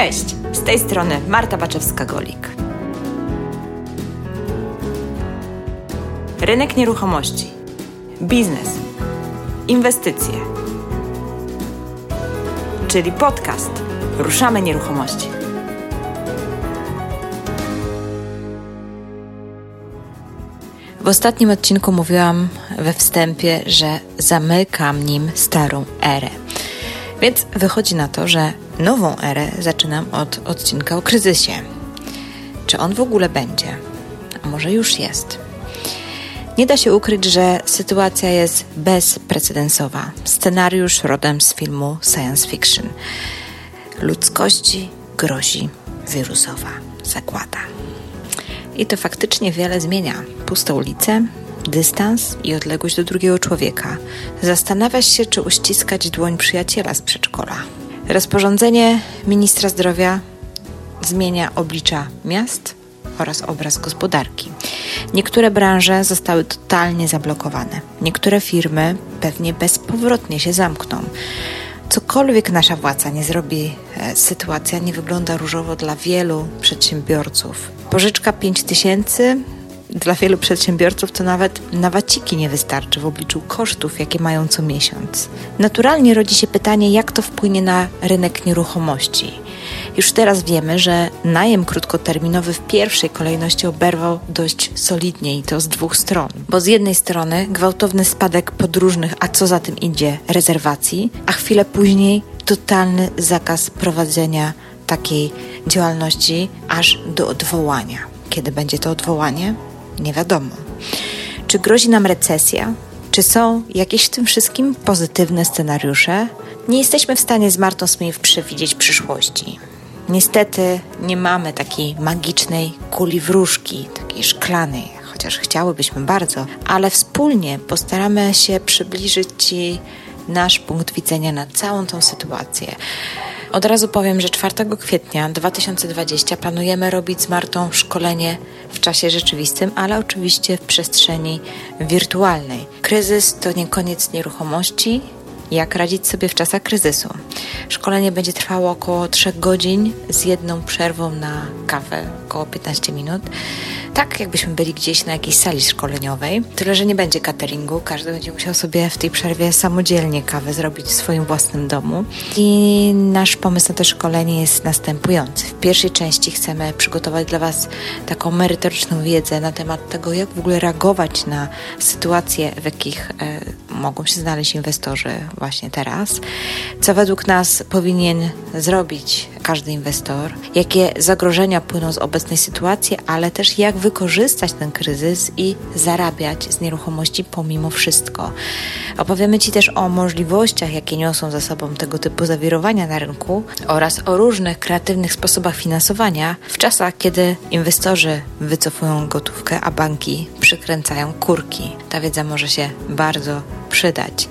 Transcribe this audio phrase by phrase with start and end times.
[0.00, 2.48] Cześć, z tej strony Marta Baczewska-Golik.
[6.40, 7.50] Rynek nieruchomości,
[8.22, 8.68] biznes,
[9.68, 10.34] inwestycje,
[12.88, 13.70] czyli podcast
[14.18, 15.28] Ruszamy Nieruchomości.
[21.00, 22.48] W ostatnim odcinku mówiłam
[22.78, 26.30] we wstępie, że zamykam nim starą erę.
[27.20, 31.52] Więc wychodzi na to, że nową erę zaczynam od odcinka o kryzysie.
[32.66, 33.76] Czy on w ogóle będzie?
[34.42, 35.38] A może już jest?
[36.58, 40.10] Nie da się ukryć, że sytuacja jest bezprecedensowa.
[40.24, 42.88] Scenariusz rodem z filmu science fiction.
[44.02, 45.68] Ludzkości grozi
[46.08, 46.70] wirusowa
[47.04, 47.58] zagłada.
[48.76, 50.14] I to faktycznie wiele zmienia.
[50.46, 51.26] Puste ulice,
[51.64, 53.96] dystans i odległość do drugiego człowieka.
[54.42, 57.56] Zastanawiasz się, czy uściskać dłoń przyjaciela z przedszkola.
[58.10, 60.20] Rozporządzenie ministra zdrowia
[61.02, 62.74] zmienia oblicza miast
[63.18, 64.50] oraz obraz gospodarki.
[65.14, 67.80] Niektóre branże zostały totalnie zablokowane.
[68.00, 71.02] Niektóre firmy pewnie bezpowrotnie się zamkną.
[71.88, 77.72] Cokolwiek nasza władza nie zrobi, e, sytuacja nie wygląda różowo dla wielu przedsiębiorców.
[77.90, 79.36] Pożyczka 5000
[79.94, 84.62] dla wielu przedsiębiorców to nawet na waciki nie wystarczy w obliczu kosztów, jakie mają co
[84.62, 85.28] miesiąc.
[85.58, 89.32] Naturalnie rodzi się pytanie, jak to wpłynie na rynek nieruchomości.
[89.96, 95.68] Już teraz wiemy, że najem krótkoterminowy w pierwszej kolejności oberwał dość solidnie i to z
[95.68, 96.28] dwóch stron.
[96.48, 101.64] Bo z jednej strony gwałtowny spadek podróżnych, a co za tym idzie, rezerwacji, a chwilę
[101.64, 104.52] później totalny zakaz prowadzenia
[104.86, 105.32] takiej
[105.66, 107.98] działalności aż do odwołania.
[108.30, 109.54] Kiedy będzie to odwołanie?
[109.98, 110.50] Nie wiadomo.
[111.46, 112.72] Czy grozi nam recesja?
[113.10, 116.28] Czy są jakieś w tym wszystkim pozytywne scenariusze?
[116.68, 119.58] Nie jesteśmy w stanie z Martą Smith przewidzieć przyszłości.
[120.08, 128.34] Niestety nie mamy takiej magicznej kuli wróżki, takiej szklanej, chociaż chciałybyśmy bardzo, ale wspólnie postaramy
[128.34, 129.80] się przybliżyć Ci
[130.28, 132.76] nasz punkt widzenia na całą tą sytuację.
[133.52, 138.38] Od razu powiem, że 4 kwietnia 2020 planujemy robić z Martą szkolenie
[138.70, 141.40] w czasie rzeczywistym, ale oczywiście w przestrzeni
[141.80, 142.66] wirtualnej.
[142.82, 145.00] Kryzys to nie koniec nieruchomości,
[145.50, 147.08] jak radzić sobie w czasach kryzysu.
[147.68, 153.22] Szkolenie będzie trwało około 3 godzin z jedną przerwą na kawę, około 15 minut.
[153.94, 156.42] Tak, jakbyśmy byli gdzieś na jakiejś sali szkoleniowej.
[156.56, 157.80] Tyle, że nie będzie cateringu.
[157.84, 162.04] Każdy będzie musiał sobie w tej przerwie samodzielnie kawę zrobić w swoim własnym domu.
[162.36, 165.46] I nasz pomysł na to szkolenie jest następujący.
[165.46, 167.68] W pierwszej części chcemy przygotować dla Was
[168.06, 173.40] taką merytoryczną wiedzę na temat tego, jak w ogóle reagować na sytuacje, w jakich e,
[173.68, 176.20] mogą się znaleźć inwestorzy właśnie teraz.
[176.80, 183.58] Co według nas powinien zrobić każdy inwestor, jakie zagrożenia płyną z obecnej sytuacji, ale też
[183.58, 188.32] jak wykorzystać ten kryzys i zarabiać z nieruchomości pomimo wszystko.
[188.98, 194.08] Opowiemy Ci też o możliwościach, jakie niosą za sobą tego typu zawirowania na rynku oraz
[194.08, 201.72] o różnych kreatywnych sposobach finansowania w czasach, kiedy inwestorzy wycofują gotówkę, a banki przykręcają kurki.
[201.88, 204.28] Ta wiedza może się bardzo przydać.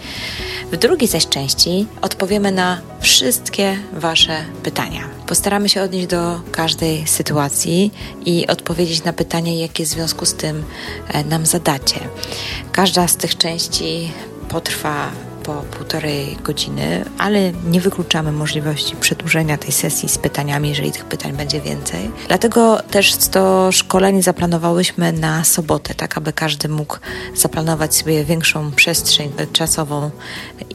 [0.72, 5.02] W drugiej zaś części odpowiemy na wszystkie Wasze pytania.
[5.28, 7.92] Postaramy się odnieść do każdej sytuacji
[8.26, 10.64] i odpowiedzieć na pytanie, jakie w związku z tym
[11.08, 12.00] e, nam zadacie.
[12.72, 14.12] Każda z tych części
[14.50, 15.12] potrwa
[15.50, 21.34] po półtorej godziny, ale nie wykluczamy możliwości przedłużenia tej sesji z pytaniami, jeżeli tych pytań
[21.34, 22.12] będzie więcej.
[22.28, 26.98] Dlatego też to szkolenie zaplanowałyśmy na sobotę, tak aby każdy mógł
[27.36, 30.12] zaplanować sobie większą przestrzeń czasową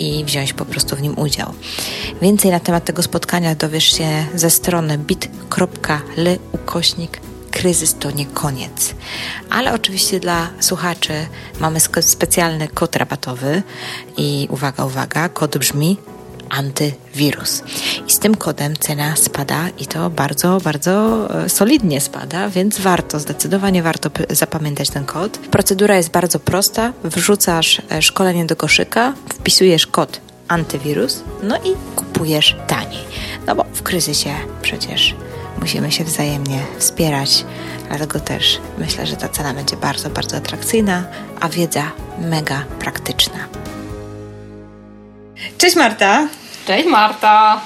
[0.01, 1.53] i wziąć po prostu w nim udział.
[2.23, 8.95] Więcej na temat tego spotkania dowiesz się ze strony bit.ly ukośnik kryzys to nie koniec.
[9.51, 11.27] Ale oczywiście dla słuchaczy
[11.61, 13.63] mamy specjalny kod rabatowy
[14.17, 15.97] i uwaga, uwaga, kod brzmi
[16.51, 17.63] antywirus.
[18.09, 23.21] I z tym kodem cena spada i to bardzo, bardzo e, solidnie spada, więc warto,
[23.21, 25.39] zdecydowanie warto zapamiętać ten kod.
[25.39, 26.93] Procedura jest bardzo prosta.
[27.05, 33.05] Wrzucasz e, szkolenie do koszyka, wpisujesz kod antywirus, no i kupujesz taniej.
[33.47, 35.15] No bo w kryzysie przecież
[35.61, 37.45] musimy się wzajemnie wspierać,
[37.89, 41.05] dlatego też myślę, że ta cena będzie bardzo, bardzo atrakcyjna,
[41.41, 41.83] a wiedza
[42.19, 43.39] mega praktyczna.
[45.59, 46.29] Cześć Marta!
[46.67, 47.61] Cześć Marta!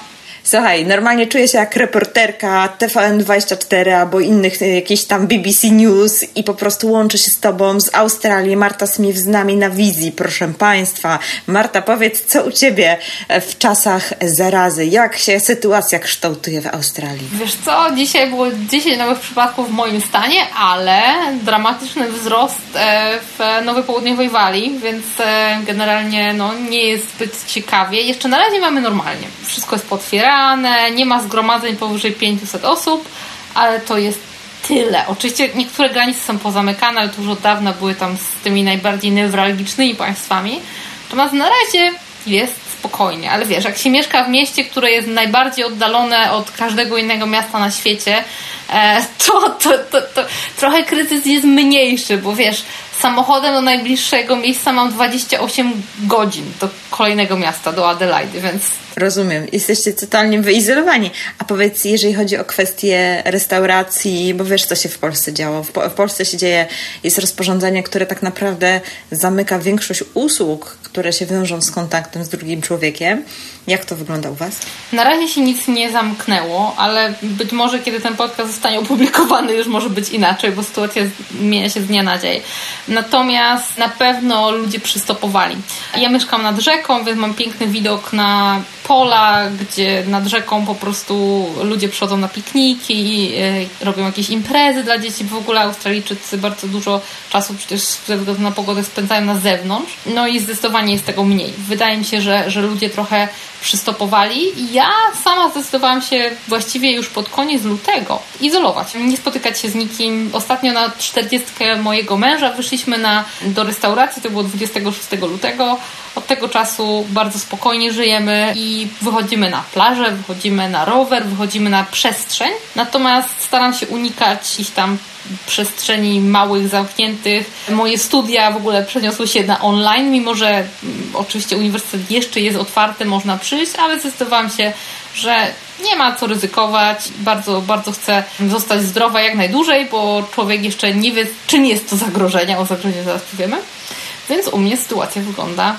[0.49, 6.43] Słuchaj, normalnie czuję się jak reporterka TVN24 albo innych y, jakichś tam BBC News i
[6.43, 8.55] po prostu łączę się z tobą z Australii.
[8.55, 11.19] Marta Smith z nami na wizji, proszę państwa.
[11.47, 12.97] Marta, powiedz, co u ciebie
[13.29, 14.85] w czasach zarazy?
[14.85, 17.29] Jak się sytuacja kształtuje w Australii?
[17.33, 21.01] Wiesz co, dzisiaj było 10 nowych przypadków w moim stanie, ale
[21.43, 28.01] dramatyczny wzrost e, w Nowej Południowej Walii, więc e, generalnie no, nie jest zbyt ciekawie.
[28.01, 29.27] Jeszcze na razie mamy normalnie.
[29.45, 29.87] Wszystko jest
[30.95, 33.09] nie ma zgromadzeń powyżej 500 osób,
[33.53, 34.19] ale to jest
[34.67, 35.07] tyle.
[35.07, 39.95] Oczywiście niektóre granice są pozamykane, ale to już dawna były tam z tymi najbardziej newralgicznymi
[39.95, 40.59] państwami.
[41.03, 41.91] Natomiast na razie
[42.27, 46.97] jest spokojnie, ale wiesz, jak się mieszka w mieście, które jest najbardziej oddalone od każdego
[46.97, 48.23] innego miasta na świecie,
[48.69, 50.21] e, to, to, to, to
[50.57, 52.63] trochę kryzys jest mniejszy, bo wiesz,
[52.99, 58.63] samochodem do najbliższego miejsca mam 28 godzin do kolejnego miasta, do Adelaide, więc
[58.99, 59.47] Rozumiem.
[59.51, 61.11] Jesteście totalnie wyizolowani.
[61.37, 65.63] A powiedz, jeżeli chodzi o kwestie restauracji, bo wiesz, co się w Polsce działo.
[65.63, 66.65] W, po w Polsce się dzieje,
[67.03, 68.81] jest rozporządzenie, które tak naprawdę
[69.11, 73.23] zamyka większość usług, które się wiążą z kontaktem z drugim człowiekiem.
[73.67, 74.59] Jak to wygląda u Was?
[74.93, 79.67] Na razie się nic nie zamknęło, ale być może kiedy ten podcast zostanie opublikowany, już
[79.67, 82.41] może być inaczej, bo sytuacja zmienia się z dnia na dzień.
[82.87, 85.55] Natomiast na pewno ludzie przystopowali.
[85.97, 91.45] Ja mieszkam nad rzeką, więc mam piękny widok na pola, gdzie nad rzeką po prostu
[91.63, 93.31] ludzie przychodzą na pikniki,
[93.81, 95.23] e, robią jakieś imprezy dla dzieci.
[95.23, 99.93] W ogóle Australijczycy bardzo dużo czasu przecież ze względu na pogodę spędzają na zewnątrz.
[100.05, 101.53] No i zdecydowanie jest tego mniej.
[101.57, 103.27] Wydaje mi się, że, że ludzie trochę
[103.61, 104.73] przystopowali.
[104.73, 104.89] Ja
[105.23, 110.29] sama zdecydowałam się właściwie już pod koniec lutego izolować, nie spotykać się z nikim.
[110.33, 111.47] Ostatnio na 40
[111.83, 115.77] mojego męża wyszliśmy na, do restauracji, to było 26 lutego.
[116.15, 121.83] Od tego czasu bardzo spokojnie żyjemy i wychodzimy na plażę, wychodzimy na rower, wychodzimy na
[121.83, 122.51] przestrzeń.
[122.75, 124.97] Natomiast staram się unikać ich tam
[125.45, 127.51] przestrzeni małych, zamkniętych.
[127.69, 130.67] Moje studia w ogóle przeniosły się na online, mimo że mm,
[131.13, 134.73] oczywiście uniwersytet jeszcze jest otwarty, można przyjść, ale zdecydowałam się,
[135.13, 135.47] że
[135.83, 136.99] nie ma co ryzykować.
[137.19, 141.97] Bardzo, bardzo chcę zostać zdrowa jak najdłużej, bo człowiek jeszcze nie wie, czym jest to
[141.97, 142.59] zagrożenie.
[142.59, 143.57] O zagrożeniu zaraz powiemy.
[144.29, 145.75] Więc u mnie sytuacja wygląda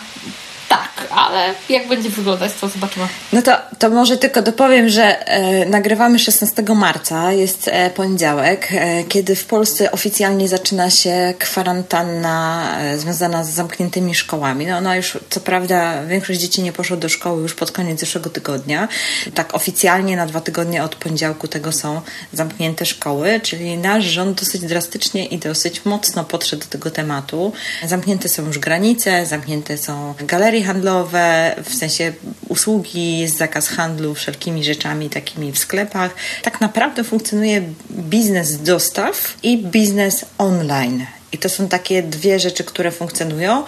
[0.71, 3.07] tak, ale jak będzie wyglądać, to zobaczymy.
[3.33, 9.05] No to, to może tylko dopowiem, że e, nagrywamy 16 marca, jest e, poniedziałek, e,
[9.05, 14.67] kiedy w Polsce oficjalnie zaczyna się kwarantanna e, związana z zamkniętymi szkołami.
[14.67, 18.31] No ona już, co prawda, większość dzieci nie poszło do szkoły już pod koniec zeszłego
[18.31, 18.89] tygodnia.
[19.35, 22.01] Tak oficjalnie na dwa tygodnie od poniedziałku tego są
[22.33, 27.53] zamknięte szkoły, czyli nasz rząd dosyć drastycznie i dosyć mocno podszedł do tego tematu.
[27.87, 32.13] Zamknięte są już granice, zamknięte są galerie handlowe, w sensie
[32.49, 36.15] usługi, jest zakaz handlu wszelkimi rzeczami takimi w sklepach.
[36.43, 41.07] Tak naprawdę funkcjonuje biznes dostaw i biznes online.
[41.33, 43.65] I to są takie dwie rzeczy, które funkcjonują.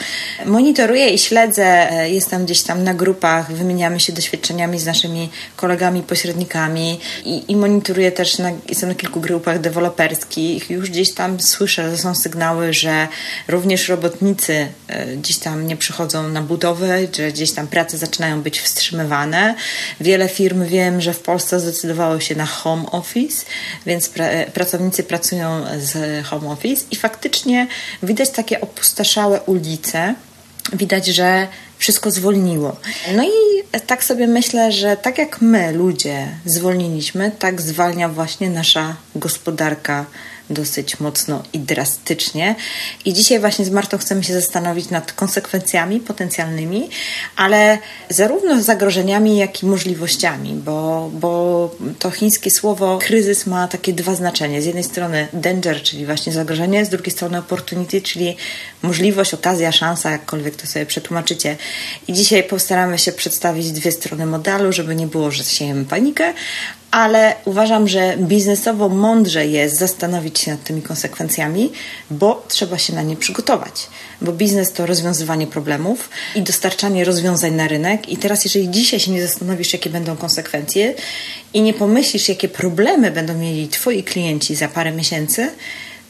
[0.47, 6.03] Monitoruję i śledzę, e, jestem gdzieś tam na grupach, wymieniamy się doświadczeniami z naszymi kolegami,
[6.03, 10.71] pośrednikami i, i monitoruję też, na, jestem na kilku grupach deweloperskich.
[10.71, 13.09] Już gdzieś tam słyszę, że są sygnały, że
[13.49, 18.61] również robotnicy e, gdzieś tam nie przychodzą na budowę, że gdzieś tam prace zaczynają być
[18.61, 19.55] wstrzymywane.
[20.01, 23.45] Wiele firm wiem, że w Polsce zdecydowało się na home office,
[23.87, 27.67] więc pra, e, pracownicy pracują z home office i faktycznie faktycznie
[28.03, 30.15] widać takie opustoszałe ulice.
[30.73, 32.77] Widać, że wszystko zwolniło.
[33.17, 38.97] No i tak sobie myślę, że tak jak my, ludzie, zwolniliśmy, tak zwalnia właśnie nasza
[39.17, 40.07] gospodarka
[40.53, 42.55] dosyć mocno i drastycznie.
[43.05, 46.89] I dzisiaj właśnie z Martą chcemy się zastanowić nad konsekwencjami potencjalnymi,
[47.37, 47.79] ale
[48.09, 54.61] zarówno zagrożeniami, jak i możliwościami, bo, bo to chińskie słowo kryzys ma takie dwa znaczenia.
[54.61, 58.37] Z jednej strony danger, czyli właśnie zagrożenie, z drugiej strony opportunity, czyli
[58.83, 61.57] możliwość, okazja, szansa, jakkolwiek to sobie przetłumaczycie.
[62.09, 66.35] I dzisiaj postaramy się przedstawić dwie strony modelu, żeby nie było, że siejemy panikę,
[66.93, 71.73] ale uważam, że biznesowo mądrze jest zastanowić się nad tymi konsekwencjami,
[72.11, 73.89] bo trzeba się na nie przygotować.
[74.21, 78.09] Bo biznes to rozwiązywanie problemów i dostarczanie rozwiązań na rynek.
[78.09, 80.95] I teraz, jeżeli dzisiaj się nie zastanowisz, jakie będą konsekwencje
[81.55, 85.51] i nie pomyślisz, jakie problemy będą mieli Twoi klienci za parę miesięcy,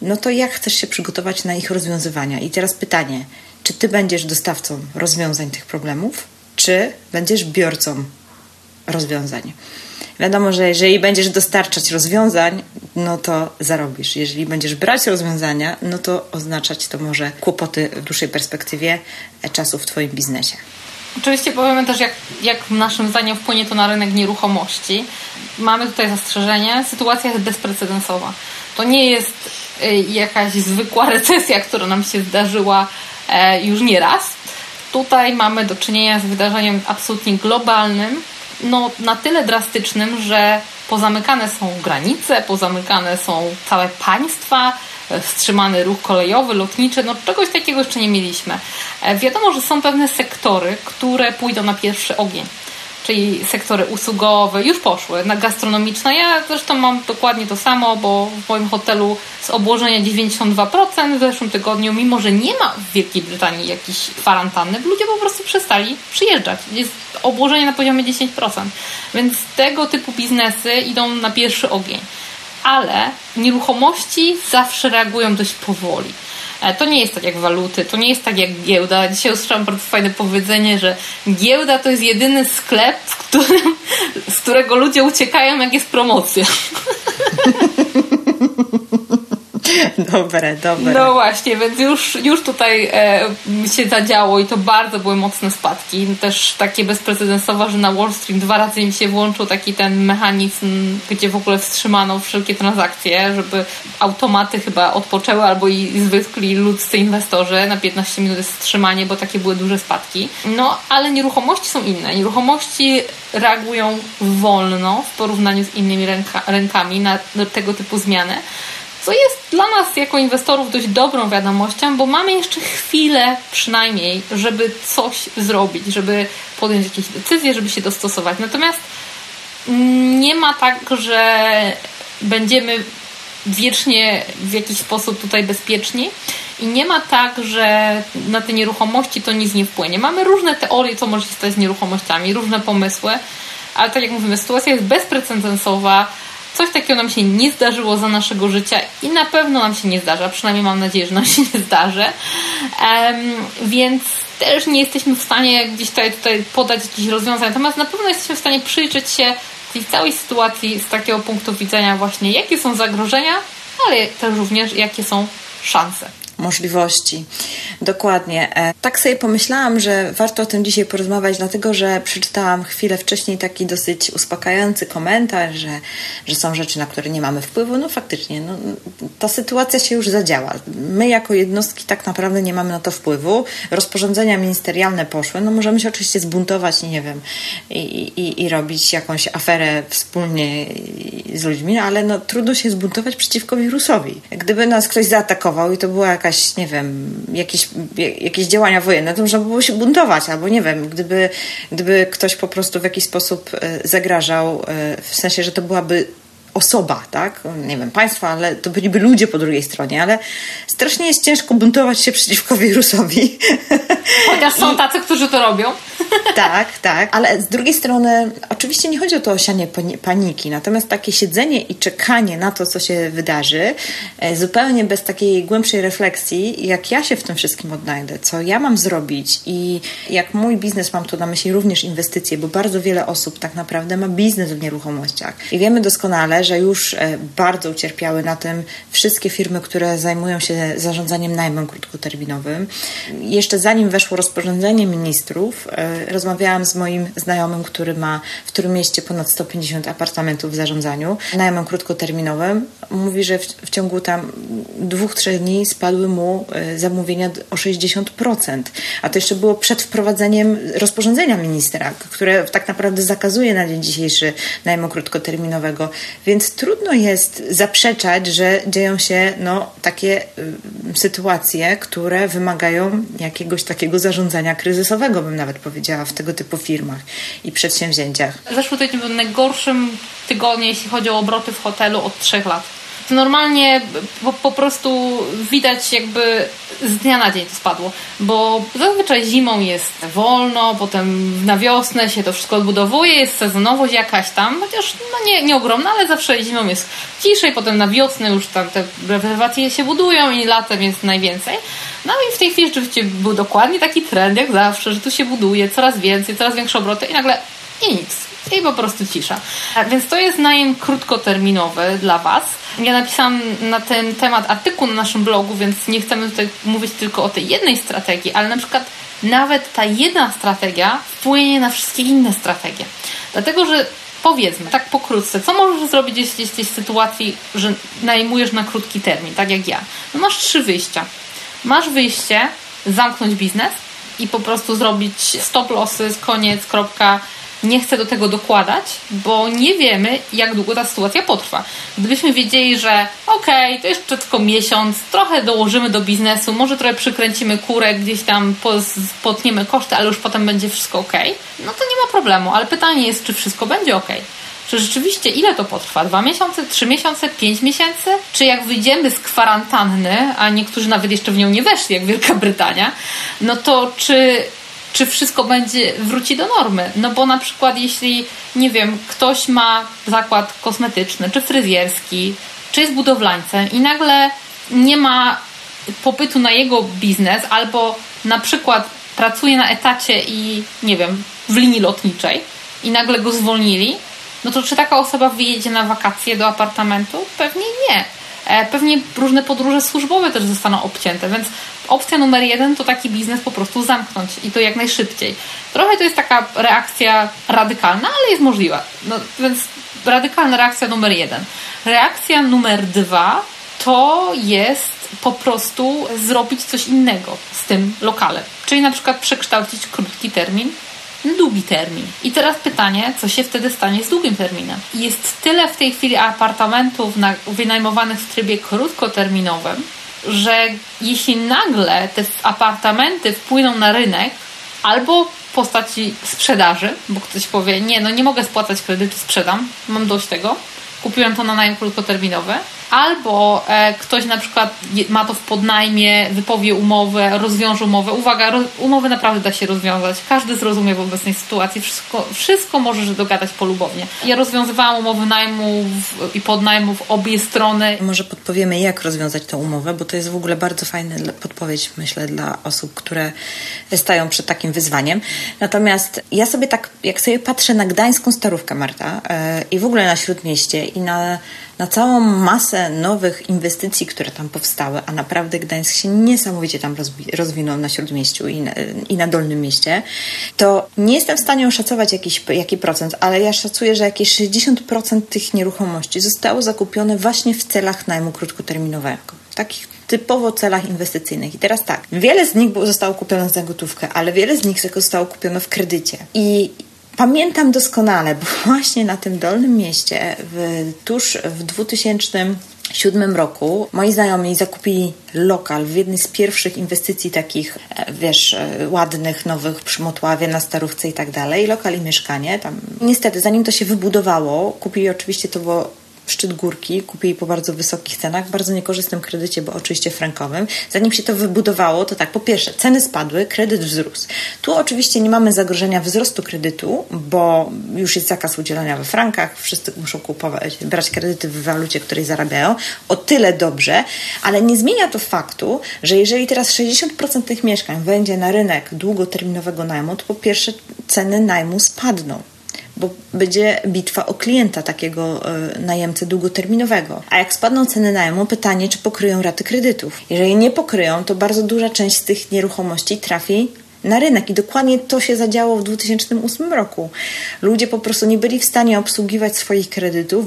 [0.03, 2.41] no to jak chcesz się przygotować na ich rozwiązywania?
[2.41, 3.25] I teraz pytanie,
[3.63, 6.25] czy Ty będziesz dostawcą rozwiązań tych problemów,
[6.57, 8.05] czy będziesz biorcą
[8.87, 9.53] rozwiązań?
[10.21, 12.63] Wiadomo, że jeżeli będziesz dostarczać rozwiązań,
[12.97, 14.17] no to zarobisz.
[14.17, 18.99] Jeżeli będziesz brać rozwiązania, no to oznaczać to może kłopoty w dłuższej perspektywie
[19.53, 20.57] czasu w Twoim biznesie.
[21.19, 22.11] Oczywiście powiemy też, jak,
[22.43, 25.05] jak naszym zdaniem wpłynie to na rynek nieruchomości.
[25.59, 28.33] Mamy tutaj zastrzeżenie, sytuacja jest bezprecedensowa.
[28.77, 29.33] To nie jest
[29.83, 32.87] y, jakaś zwykła recesja, która nam się zdarzyła
[33.29, 34.31] e, już nie raz.
[34.93, 38.23] Tutaj mamy do czynienia z wydarzeniem absolutnie globalnym,
[38.63, 44.73] no na tyle drastycznym, że pozamykane są granice, pozamykane są całe państwa,
[45.23, 48.59] wstrzymany ruch kolejowy, lotniczy, no czegoś takiego jeszcze nie mieliśmy.
[49.03, 52.45] E, wiadomo, że są pewne sektory, które pójdą na pierwszy ogień
[53.05, 56.15] czyli sektory usługowe, już poszły, na gastronomiczne.
[56.15, 61.51] Ja zresztą mam dokładnie to samo, bo w moim hotelu z obłożenia 92% w zeszłym
[61.51, 66.61] tygodniu, mimo że nie ma w Wielkiej Brytanii jakiejś kwarantanny, ludzie po prostu przestali przyjeżdżać.
[66.73, 66.93] Jest
[67.23, 68.29] obłożenie na poziomie 10%.
[69.15, 72.01] Więc tego typu biznesy idą na pierwszy ogień.
[72.63, 76.13] Ale nieruchomości zawsze reagują dość powoli.
[76.63, 79.09] E, to nie jest tak jak waluty, to nie jest tak jak giełda.
[79.09, 80.97] Dzisiaj usłyszałam bardzo fajne powiedzenie, że
[81.35, 82.97] giełda to jest jedyny sklep,
[83.33, 83.77] którym,
[84.29, 86.45] z którego ludzie uciekają, jak jest promocja.
[90.13, 90.93] Dobre, dobre.
[90.93, 93.29] No właśnie, więc już, już tutaj e,
[93.75, 96.07] się zadziało i to bardzo były mocne spadki.
[96.21, 100.99] Też takie bezprecedensowe, że na Wall Street dwa razy mi się włączył taki ten mechanizm,
[101.11, 103.65] gdzie w ogóle wstrzymano wszelkie transakcje, żeby
[103.99, 109.57] automaty chyba odpoczęły albo i zwykli ludzcy inwestorzy na 15 minut wstrzymanie, bo takie były
[109.57, 110.29] duże spadki.
[110.45, 112.15] No, ale nieruchomości są inne.
[112.15, 113.01] Nieruchomości
[113.33, 117.19] reagują wolno w porównaniu z innymi ręka, rękami na
[117.53, 118.35] tego typu zmiany
[119.03, 124.71] co jest dla nas jako inwestorów dość dobrą wiadomością, bo mamy jeszcze chwilę przynajmniej, żeby
[124.87, 126.27] coś zrobić, żeby
[126.61, 128.39] podjąć jakieś decyzje, żeby się dostosować.
[128.39, 128.79] Natomiast
[130.19, 131.73] nie ma tak, że
[132.23, 132.85] będziemy
[133.47, 136.11] wiecznie w jakiś sposób tutaj bezpieczni
[136.61, 139.99] i nie ma tak, że na te nieruchomości to nic nie wpłynie.
[139.99, 143.13] Mamy różne teorie, co może się stać z nieruchomościami, różne pomysły,
[143.75, 146.13] ale tak jak mówimy, sytuacja jest bezprecedensowa
[146.55, 150.01] Coś takiego nam się nie zdarzyło za naszego życia i na pewno nam się nie
[150.01, 152.05] zdarza, przynajmniej mam nadzieję, że nam się nie zdarzy.
[152.83, 154.03] Um, więc
[154.39, 158.37] też nie jesteśmy w stanie gdzieś tutaj, tutaj podać jakichś rozwiązań, natomiast na pewno jesteśmy
[158.37, 159.35] w stanie przyjrzeć się
[159.73, 163.35] tej całej sytuacji z takiego punktu widzenia właśnie, jakie są zagrożenia,
[163.87, 165.27] ale też również jakie są
[165.63, 167.25] szanse możliwości.
[167.81, 168.57] Dokładnie.
[168.57, 173.39] E, tak sobie pomyślałam, że warto o tym dzisiaj porozmawiać, dlatego że przeczytałam chwilę wcześniej
[173.39, 175.81] taki dosyć uspokajający komentarz, że,
[176.27, 177.79] że są rzeczy, na które nie mamy wpływu.
[177.79, 178.57] No faktycznie, no,
[179.19, 180.55] ta sytuacja się już zadziała.
[180.75, 183.45] My jako jednostki tak naprawdę nie mamy na to wpływu.
[183.71, 185.41] Rozporządzenia ministerialne poszły.
[185.41, 187.21] No możemy się oczywiście zbuntować, nie wiem,
[187.71, 187.79] i,
[188.17, 190.67] i, i robić jakąś aferę wspólnie
[191.35, 194.21] z ludźmi, ale no trudno się zbuntować przeciwko wirusowi.
[194.31, 197.69] Gdyby nas ktoś zaatakował i to była jakaś jakaś, nie wiem, jakieś,
[198.21, 201.29] jakieś działania wojenne, to można by było się buntować, albo nie wiem, gdyby,
[201.73, 206.07] gdyby ktoś po prostu w jakiś sposób e, zagrażał, e, w sensie, że to byłaby
[206.55, 207.41] osoba, tak?
[207.67, 210.19] Nie wiem, państwa, ale to byliby ludzie po drugiej stronie, ale
[210.67, 213.39] strasznie jest ciężko buntować się przeciwko wirusowi.
[214.27, 215.65] Chociaż są tacy, którzy to robią.
[216.35, 219.67] Tak, tak, ale z drugiej strony oczywiście nie chodzi o to osianie
[220.03, 223.75] paniki, natomiast takie siedzenie i czekanie na to, co się wydarzy,
[224.19, 228.59] e, zupełnie bez takiej głębszej refleksji, jak ja się w tym wszystkim odnajdę, co ja
[228.59, 229.81] mam zrobić i
[230.11, 233.97] jak mój biznes, mam tu na myśli również inwestycje, bo bardzo wiele osób tak naprawdę
[233.97, 239.31] ma biznes w nieruchomościach i wiemy doskonale, że już e, bardzo ucierpiały na tym wszystkie
[239.31, 242.67] firmy, które zajmują się zarządzaniem najmem krótkoterminowym.
[243.21, 249.03] Jeszcze zanim weszło rozporządzenie ministrów, e, rozmawiałam z moim znajomym, który ma w którym mieście
[249.03, 252.67] ponad 150 apartamentów w zarządzaniu, najmem krótkoterminowym.
[252.91, 254.33] Mówi, że w, w ciągu tam
[254.79, 258.63] dwóch, trzech dni spadły mu e, zamówienia o 60%.
[259.03, 264.33] A to jeszcze było przed wprowadzeniem rozporządzenia ministra, które tak naprawdę zakazuje na dzień dzisiejszy
[264.65, 265.91] najmu krótkoterminowego.
[266.27, 273.82] Więc trudno jest zaprzeczać, że dzieją się no, takie y, sytuacje, które wymagają jakiegoś takiego
[273.99, 277.01] zarządzania kryzysowego, bym nawet powiedziała, w tego typu firmach
[277.45, 278.39] i przedsięwzięciach.
[278.55, 279.97] Zeszły tydzień był najgorszym
[280.29, 283.81] tygodniem, jeśli chodzi o obroty w hotelu od trzech lat normalnie
[284.23, 285.19] po, po, prostu
[285.51, 286.49] widać jakby
[286.83, 292.23] z dnia na dzień to spadło, bo zazwyczaj zimą jest wolno, potem na wiosnę się
[292.23, 296.69] to wszystko odbudowuje, jest sezonowość jakaś tam, chociaż no nie, nie ogromna, ale zawsze zimą
[296.69, 296.89] jest
[297.23, 301.57] ciszej, potem na wiosnę już tam te rezerwacje się budują i latem jest najwięcej.
[302.05, 305.25] No i w tej chwili rzeczywiście był dokładnie taki trend jak zawsze, że tu się
[305.25, 307.39] buduje coraz więcej, coraz większe obroty i nagle
[307.89, 309.41] i nic i po prostu cisza.
[309.91, 312.45] Więc to jest najem krótkoterminowy dla Was.
[312.79, 317.25] Ja napisałam na ten temat artykuł na naszym blogu, więc nie chcemy tutaj mówić tylko
[317.25, 318.91] o tej jednej strategii, ale na przykład
[319.23, 322.85] nawet ta jedna strategia wpłynie na wszystkie inne strategie.
[323.33, 323.87] Dlatego, że
[324.23, 327.73] powiedzmy, tak pokrótce, co możesz zrobić, jeśli jesteś w sytuacji, że
[328.03, 329.81] najmujesz na krótki termin, tak jak ja?
[330.15, 331.05] No masz trzy wyjścia.
[331.65, 332.49] Masz wyjście,
[332.87, 333.73] zamknąć biznes
[334.19, 337.21] i po prostu zrobić stop lossy, koniec, kropka,
[337.63, 341.65] nie chcę do tego dokładać, bo nie wiemy, jak długo ta sytuacja potrwa.
[341.99, 346.95] Gdybyśmy wiedzieli, że okej, okay, to jeszcze tylko miesiąc, trochę dołożymy do biznesu, może trochę
[346.95, 348.55] przykręcimy kurę, gdzieś tam
[349.23, 351.13] potniemy koszty, ale już potem będzie wszystko ok,
[351.59, 352.55] no to nie ma problemu.
[352.55, 354.09] Ale pytanie jest, czy wszystko będzie ok.
[354.69, 356.05] Czy rzeczywiście ile to potrwa?
[356.05, 358.11] Dwa miesiące, trzy miesiące, pięć miesięcy?
[358.33, 362.35] Czy jak wyjdziemy z kwarantanny, a niektórzy nawet jeszcze w nią nie weszli, jak Wielka
[362.35, 362.93] Brytania,
[363.41, 364.43] no to czy
[364.93, 366.91] czy wszystko będzie wróci do normy.
[366.97, 372.35] No bo na przykład jeśli, nie wiem, ktoś ma zakład kosmetyczny, czy fryzjerski,
[372.73, 374.31] czy jest budowlańcem i nagle
[374.71, 375.39] nie ma
[376.05, 381.81] popytu na jego biznes, albo na przykład pracuje na etacie i nie wiem, w linii
[381.81, 382.41] lotniczej
[382.85, 383.97] i nagle go zwolnili,
[384.45, 387.27] no to czy taka osoba wyjedzie na wakacje do apartamentu?
[387.39, 388.05] Pewnie nie.
[388.47, 391.49] E, pewnie różne podróże służbowe też zostaną obcięte, więc
[391.89, 395.35] opcja numer jeden to taki biznes po prostu zamknąć i to jak najszybciej.
[395.73, 398.83] Trochę to jest taka reakcja radykalna, ale jest możliwa.
[399.07, 399.59] No, więc
[400.05, 401.45] radykalna reakcja numer jeden.
[401.85, 403.43] Reakcja numer dwa
[403.85, 408.45] to jest po prostu zrobić coś innego z tym lokalem.
[408.67, 410.73] Czyli na przykład przekształcić krótki termin
[411.25, 412.07] długi termin.
[412.23, 414.81] I teraz pytanie, co się wtedy stanie z długim terminem?
[414.95, 417.15] Jest tyle w tej chwili apartamentów
[417.47, 419.83] wynajmowanych w trybie krótkoterminowym,
[420.29, 420.67] że
[421.01, 424.31] jeśli nagle te apartamenty wpłyną na rynek,
[424.83, 430.07] albo w postaci sprzedaży, bo ktoś powie, nie, no nie mogę spłacać kredytu, sprzedam, mam
[430.07, 430.57] dość tego,
[431.03, 432.55] kupiłem to na najem krótkoterminowy,
[432.93, 434.75] albo e, ktoś na przykład
[435.09, 438.13] ma to w podnajmie, wypowie umowę, rozwiąże umowę.
[438.13, 440.17] Uwaga, roz, umowy naprawdę da się rozwiązać.
[440.29, 441.81] Każdy zrozumie w obecnej sytuacji.
[441.81, 444.07] Wszystko, wszystko możesz dogadać polubownie.
[444.25, 447.99] Ja rozwiązywałam umowy najmu w, i podnajmu w obie strony.
[448.01, 452.27] Może podpowiemy, jak rozwiązać tę umowę, bo to jest w ogóle bardzo fajna podpowiedź, myślę,
[452.27, 453.33] dla osób, które
[453.97, 455.21] stają przed takim wyzwaniem.
[455.61, 459.21] Natomiast ja sobie tak, jak sobie patrzę na gdańską starówkę, Marta,
[459.59, 461.39] yy, i w ogóle na Śródmieście i na
[461.83, 466.97] na całą masę nowych inwestycji, które tam powstały, a naprawdę Gdańsk się niesamowicie tam
[467.35, 468.73] rozwinął na Śródmieściu i na,
[469.09, 470.03] i na Dolnym Mieście,
[470.57, 475.23] to nie jestem w stanie oszacować jakiś, jaki procent, ale ja szacuję, że jakieś 60%
[475.23, 479.33] tych nieruchomości zostało zakupione właśnie w celach najmu krótkoterminowego.
[479.55, 481.55] Takich typowo celach inwestycyjnych.
[481.55, 485.27] I teraz tak, wiele z nich zostało kupione za gotówkę, ale wiele z nich zostało
[485.27, 486.19] kupione w kredycie.
[486.35, 486.71] I
[487.17, 494.55] Pamiętam doskonale, bo właśnie na tym Dolnym Mieście w, tuż w 2007 roku moi znajomi
[494.55, 500.49] zakupili lokal w jednej z pierwszych inwestycji takich, e, wiesz, e, ładnych, nowych przy Motławie,
[500.49, 501.67] na Starówce i tak dalej.
[501.67, 502.59] Lokal i mieszkanie.
[502.59, 507.75] Tam niestety, zanim to się wybudowało, kupili oczywiście to było szczyt górki, kupili po bardzo
[507.75, 510.67] wysokich cenach, bardzo niekorzystnym kredycie, bo oczywiście frankowym.
[510.91, 514.29] Zanim się to wybudowało, to tak, po pierwsze, ceny spadły, kredyt wzrósł.
[514.63, 519.93] Tu oczywiście nie mamy zagrożenia wzrostu kredytu, bo już jest zakaz udzielania we frankach, wszyscy
[519.97, 522.75] muszą kupować, brać kredyty w walucie, której zarabiają.
[523.09, 524.05] O tyle dobrze,
[524.43, 529.85] ale nie zmienia to faktu, że jeżeli teraz 60% tych mieszkań wejdzie na rynek długoterminowego
[529.85, 530.73] najmu, to po pierwsze
[531.09, 532.43] ceny najmu spadną
[533.03, 537.23] bo będzie bitwa o klienta takiego e, najemcy długoterminowego.
[537.31, 540.21] A jak spadną ceny najmu, pytanie, czy pokryją raty kredytów.
[540.31, 543.71] Jeżeli nie pokryją, to bardzo duża część z tych nieruchomości trafi
[544.05, 544.51] na rynek.
[544.51, 547.11] I dokładnie to się zadziało w 2008 roku.
[547.63, 550.45] Ludzie po prostu nie byli w stanie obsługiwać swoich kredytów,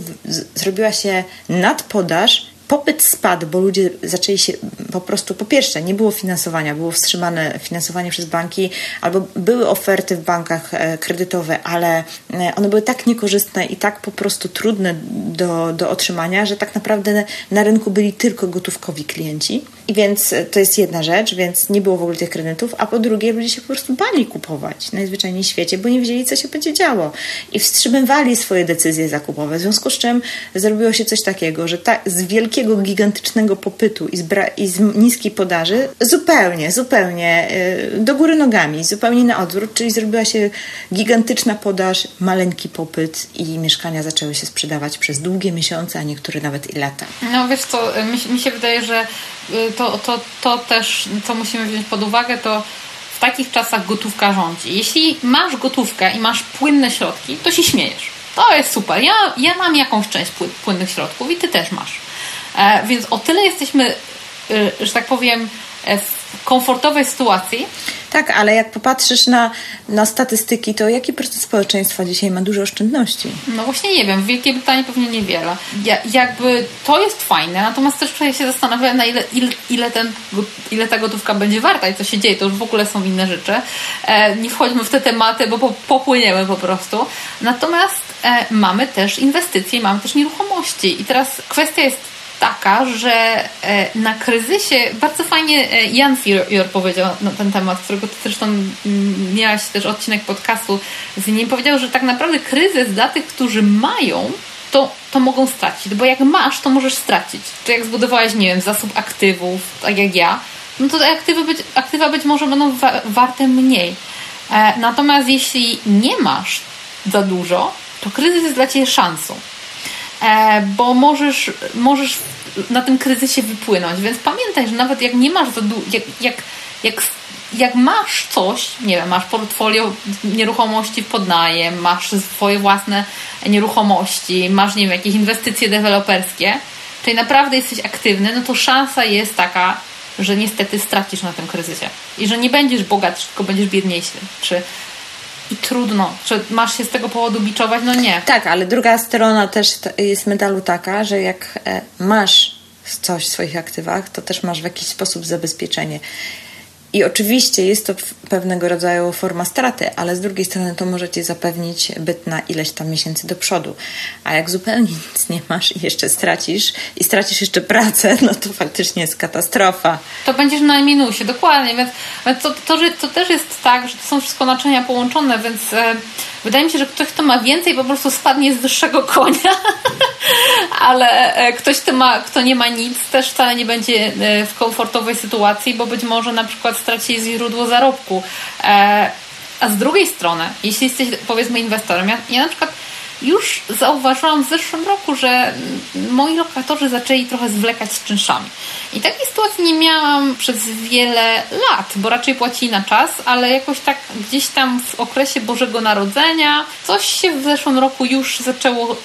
[0.56, 4.54] zrobiła się nadpodaż popyt spadł, bo ludzie zaczęli się
[4.92, 8.70] po prostu, po pierwsze, nie było finansowania, było wstrzymane finansowanie przez banki,
[9.02, 14.02] albo były oferty w bankach e, kredytowe, ale e, one były tak niekorzystne i tak
[14.02, 19.66] po prostu trudne do, do otrzymania, że tak naprawdę na rynku byli tylko gotówkowi klienci.
[19.88, 22.88] I więc e, to jest jedna rzecz, więc nie było w ogóle tych kredytów, a
[22.88, 26.36] po drugie ludzie się po prostu bali kupować najzwyczajniej w świecie, bo nie wiedzieli, co
[26.36, 27.12] się będzie działo
[27.54, 30.22] i wstrzymywali swoje decyzje zakupowe, w związku z czym
[30.56, 34.24] zrobiło się coś takiego, że ta, z wielkiego, gigantycznego popytu i z,
[34.58, 37.48] i z niskiej podaży zupełnie, zupełnie
[37.92, 40.50] yy, do góry nogami, zupełnie na odwrót, czyli zrobiła się
[40.94, 46.74] gigantyczna podaż, maleńki popyt i mieszkania zaczęły się sprzedawać przez długie miesiące, a niektóre nawet
[46.76, 47.06] i lata.
[47.32, 49.08] No wiesz co, mi, mi się wydaje, że
[49.78, 52.64] to, to, to też, co musimy wziąć pod uwagę, to
[53.16, 54.78] w takich czasach gotówka rządzi.
[54.78, 58.10] Jeśli masz gotówkę i masz płynne środki, to się śmiejesz.
[58.36, 59.02] To jest super.
[59.02, 60.32] Ja, ja mam jakąś część
[60.64, 62.00] płynnych środków i ty też masz.
[62.58, 63.96] E, więc o tyle jesteśmy,
[64.52, 65.50] y, że tak powiem,
[65.86, 67.68] e, w komfortowej sytuacji,
[68.16, 69.52] Tak, ale jak popatrzysz na,
[69.90, 73.32] na statystyki, to jaki procent społeczeństwa dzisiaj ma dużo oszczędności?
[73.48, 75.58] No właśnie nie wiem, w Wielkiej Brytanii pewnie niewiele.
[75.84, 80.12] Ja, jakby to jest fajne, natomiast też człowiek się zastanawia, na ile, ile, ile, ten,
[80.72, 82.36] ile ta gotówka będzie warta i co się dzieje.
[82.36, 83.54] To już w ogóle są inne rzeczy.
[84.04, 87.06] E, nie wchodźmy w te tematy, bo po, popłyniemy po prostu.
[87.42, 91.02] Natomiast e, mamy też inwestycje, mamy też nieruchomości.
[91.02, 93.14] I teraz kwestia jest taka, że
[93.64, 98.48] e, na kryzysie bardzo fajnie e, Jan Fior powiedział na ten temat, którego ty zresztą
[99.34, 100.80] miałaś też odcinek podcastu
[101.18, 104.32] z nim, powiedział, że tak naprawdę kryzys dla tych, którzy mają,
[104.72, 107.42] to, to mogą stracić, bo jak masz, to możesz stracić.
[107.66, 110.40] Czy jak zbudowałeś, nie wiem, zasób aktywów, tak jak ja,
[110.80, 113.96] no to te aktywy być, aktywa być może będą wa warte mniej.
[114.52, 116.62] E, natomiast jeśli nie masz
[117.12, 119.36] za dużo, to kryzys jest dla Ciebie szansą.
[120.26, 122.18] E, bo możesz, możesz
[122.70, 124.02] na tym kryzysie wypłynąć.
[124.02, 125.62] Więc pamiętaj, że nawet jak nie masz za
[125.92, 126.36] jak, jak,
[126.84, 127.04] jak,
[127.54, 133.06] jak masz coś, nie wiem, masz portfolio nieruchomości w podnajem, masz swoje własne
[133.46, 136.54] nieruchomości, masz, nie wiem, jakieś inwestycje deweloperskie,
[137.04, 139.78] czyli naprawdę jesteś aktywny, no to szansa jest taka,
[140.20, 141.90] że niestety stracisz na tym kryzysie.
[142.18, 144.18] I że nie będziesz bogatszy, tylko będziesz biedniejszy.
[144.42, 144.62] Czy
[145.52, 146.14] i trudno.
[146.26, 147.82] Czy masz się z tego powodu biczować?
[147.86, 148.22] No nie.
[148.26, 152.56] Tak, ale druga strona też jest medalu taka, że jak e, masz
[153.02, 156.00] coś w swoich aktywach, to też masz w jakiś sposób zabezpieczenie.
[156.96, 157.94] I oczywiście jest to
[158.30, 162.72] pewnego rodzaju forma straty, ale z drugiej strony to może ci zapewnić byt na ileś
[162.72, 163.76] tam miesięcy do przodu.
[164.24, 168.54] A jak zupełnie nic nie masz i jeszcze stracisz, i stracisz jeszcze pracę, no to
[168.54, 170.00] faktycznie jest katastrofa.
[170.26, 171.76] To będziesz na minusie, dokładnie.
[171.76, 171.92] Więc
[172.44, 175.96] to, to, że, to też jest tak, że to są wszystko naczynia połączone, więc e,
[176.44, 179.52] wydaje mi się, że ktoś, kto ma więcej, po prostu spadnie z wyższego konia,
[180.90, 184.56] ale e, ktoś, kto, ma, kto nie ma nic, też wcale nie będzie e, w
[184.56, 188.24] komfortowej sytuacji, bo być może na przykład straci źródło zarobku.
[188.64, 189.12] E,
[189.60, 192.72] a z drugiej strony, jeśli jesteś powiedzmy inwestorem, ja, ja na przykład
[193.22, 195.54] już zauważyłam w zeszłym roku, że
[196.10, 198.50] moi lokatorzy zaczęli trochę zwlekać z czynszami.
[198.94, 203.80] I takiej sytuacji nie miałam przez wiele lat, bo raczej płacili na czas, ale jakoś
[203.80, 208.96] tak gdzieś tam w okresie Bożego Narodzenia coś się w zeszłym roku już zaczęło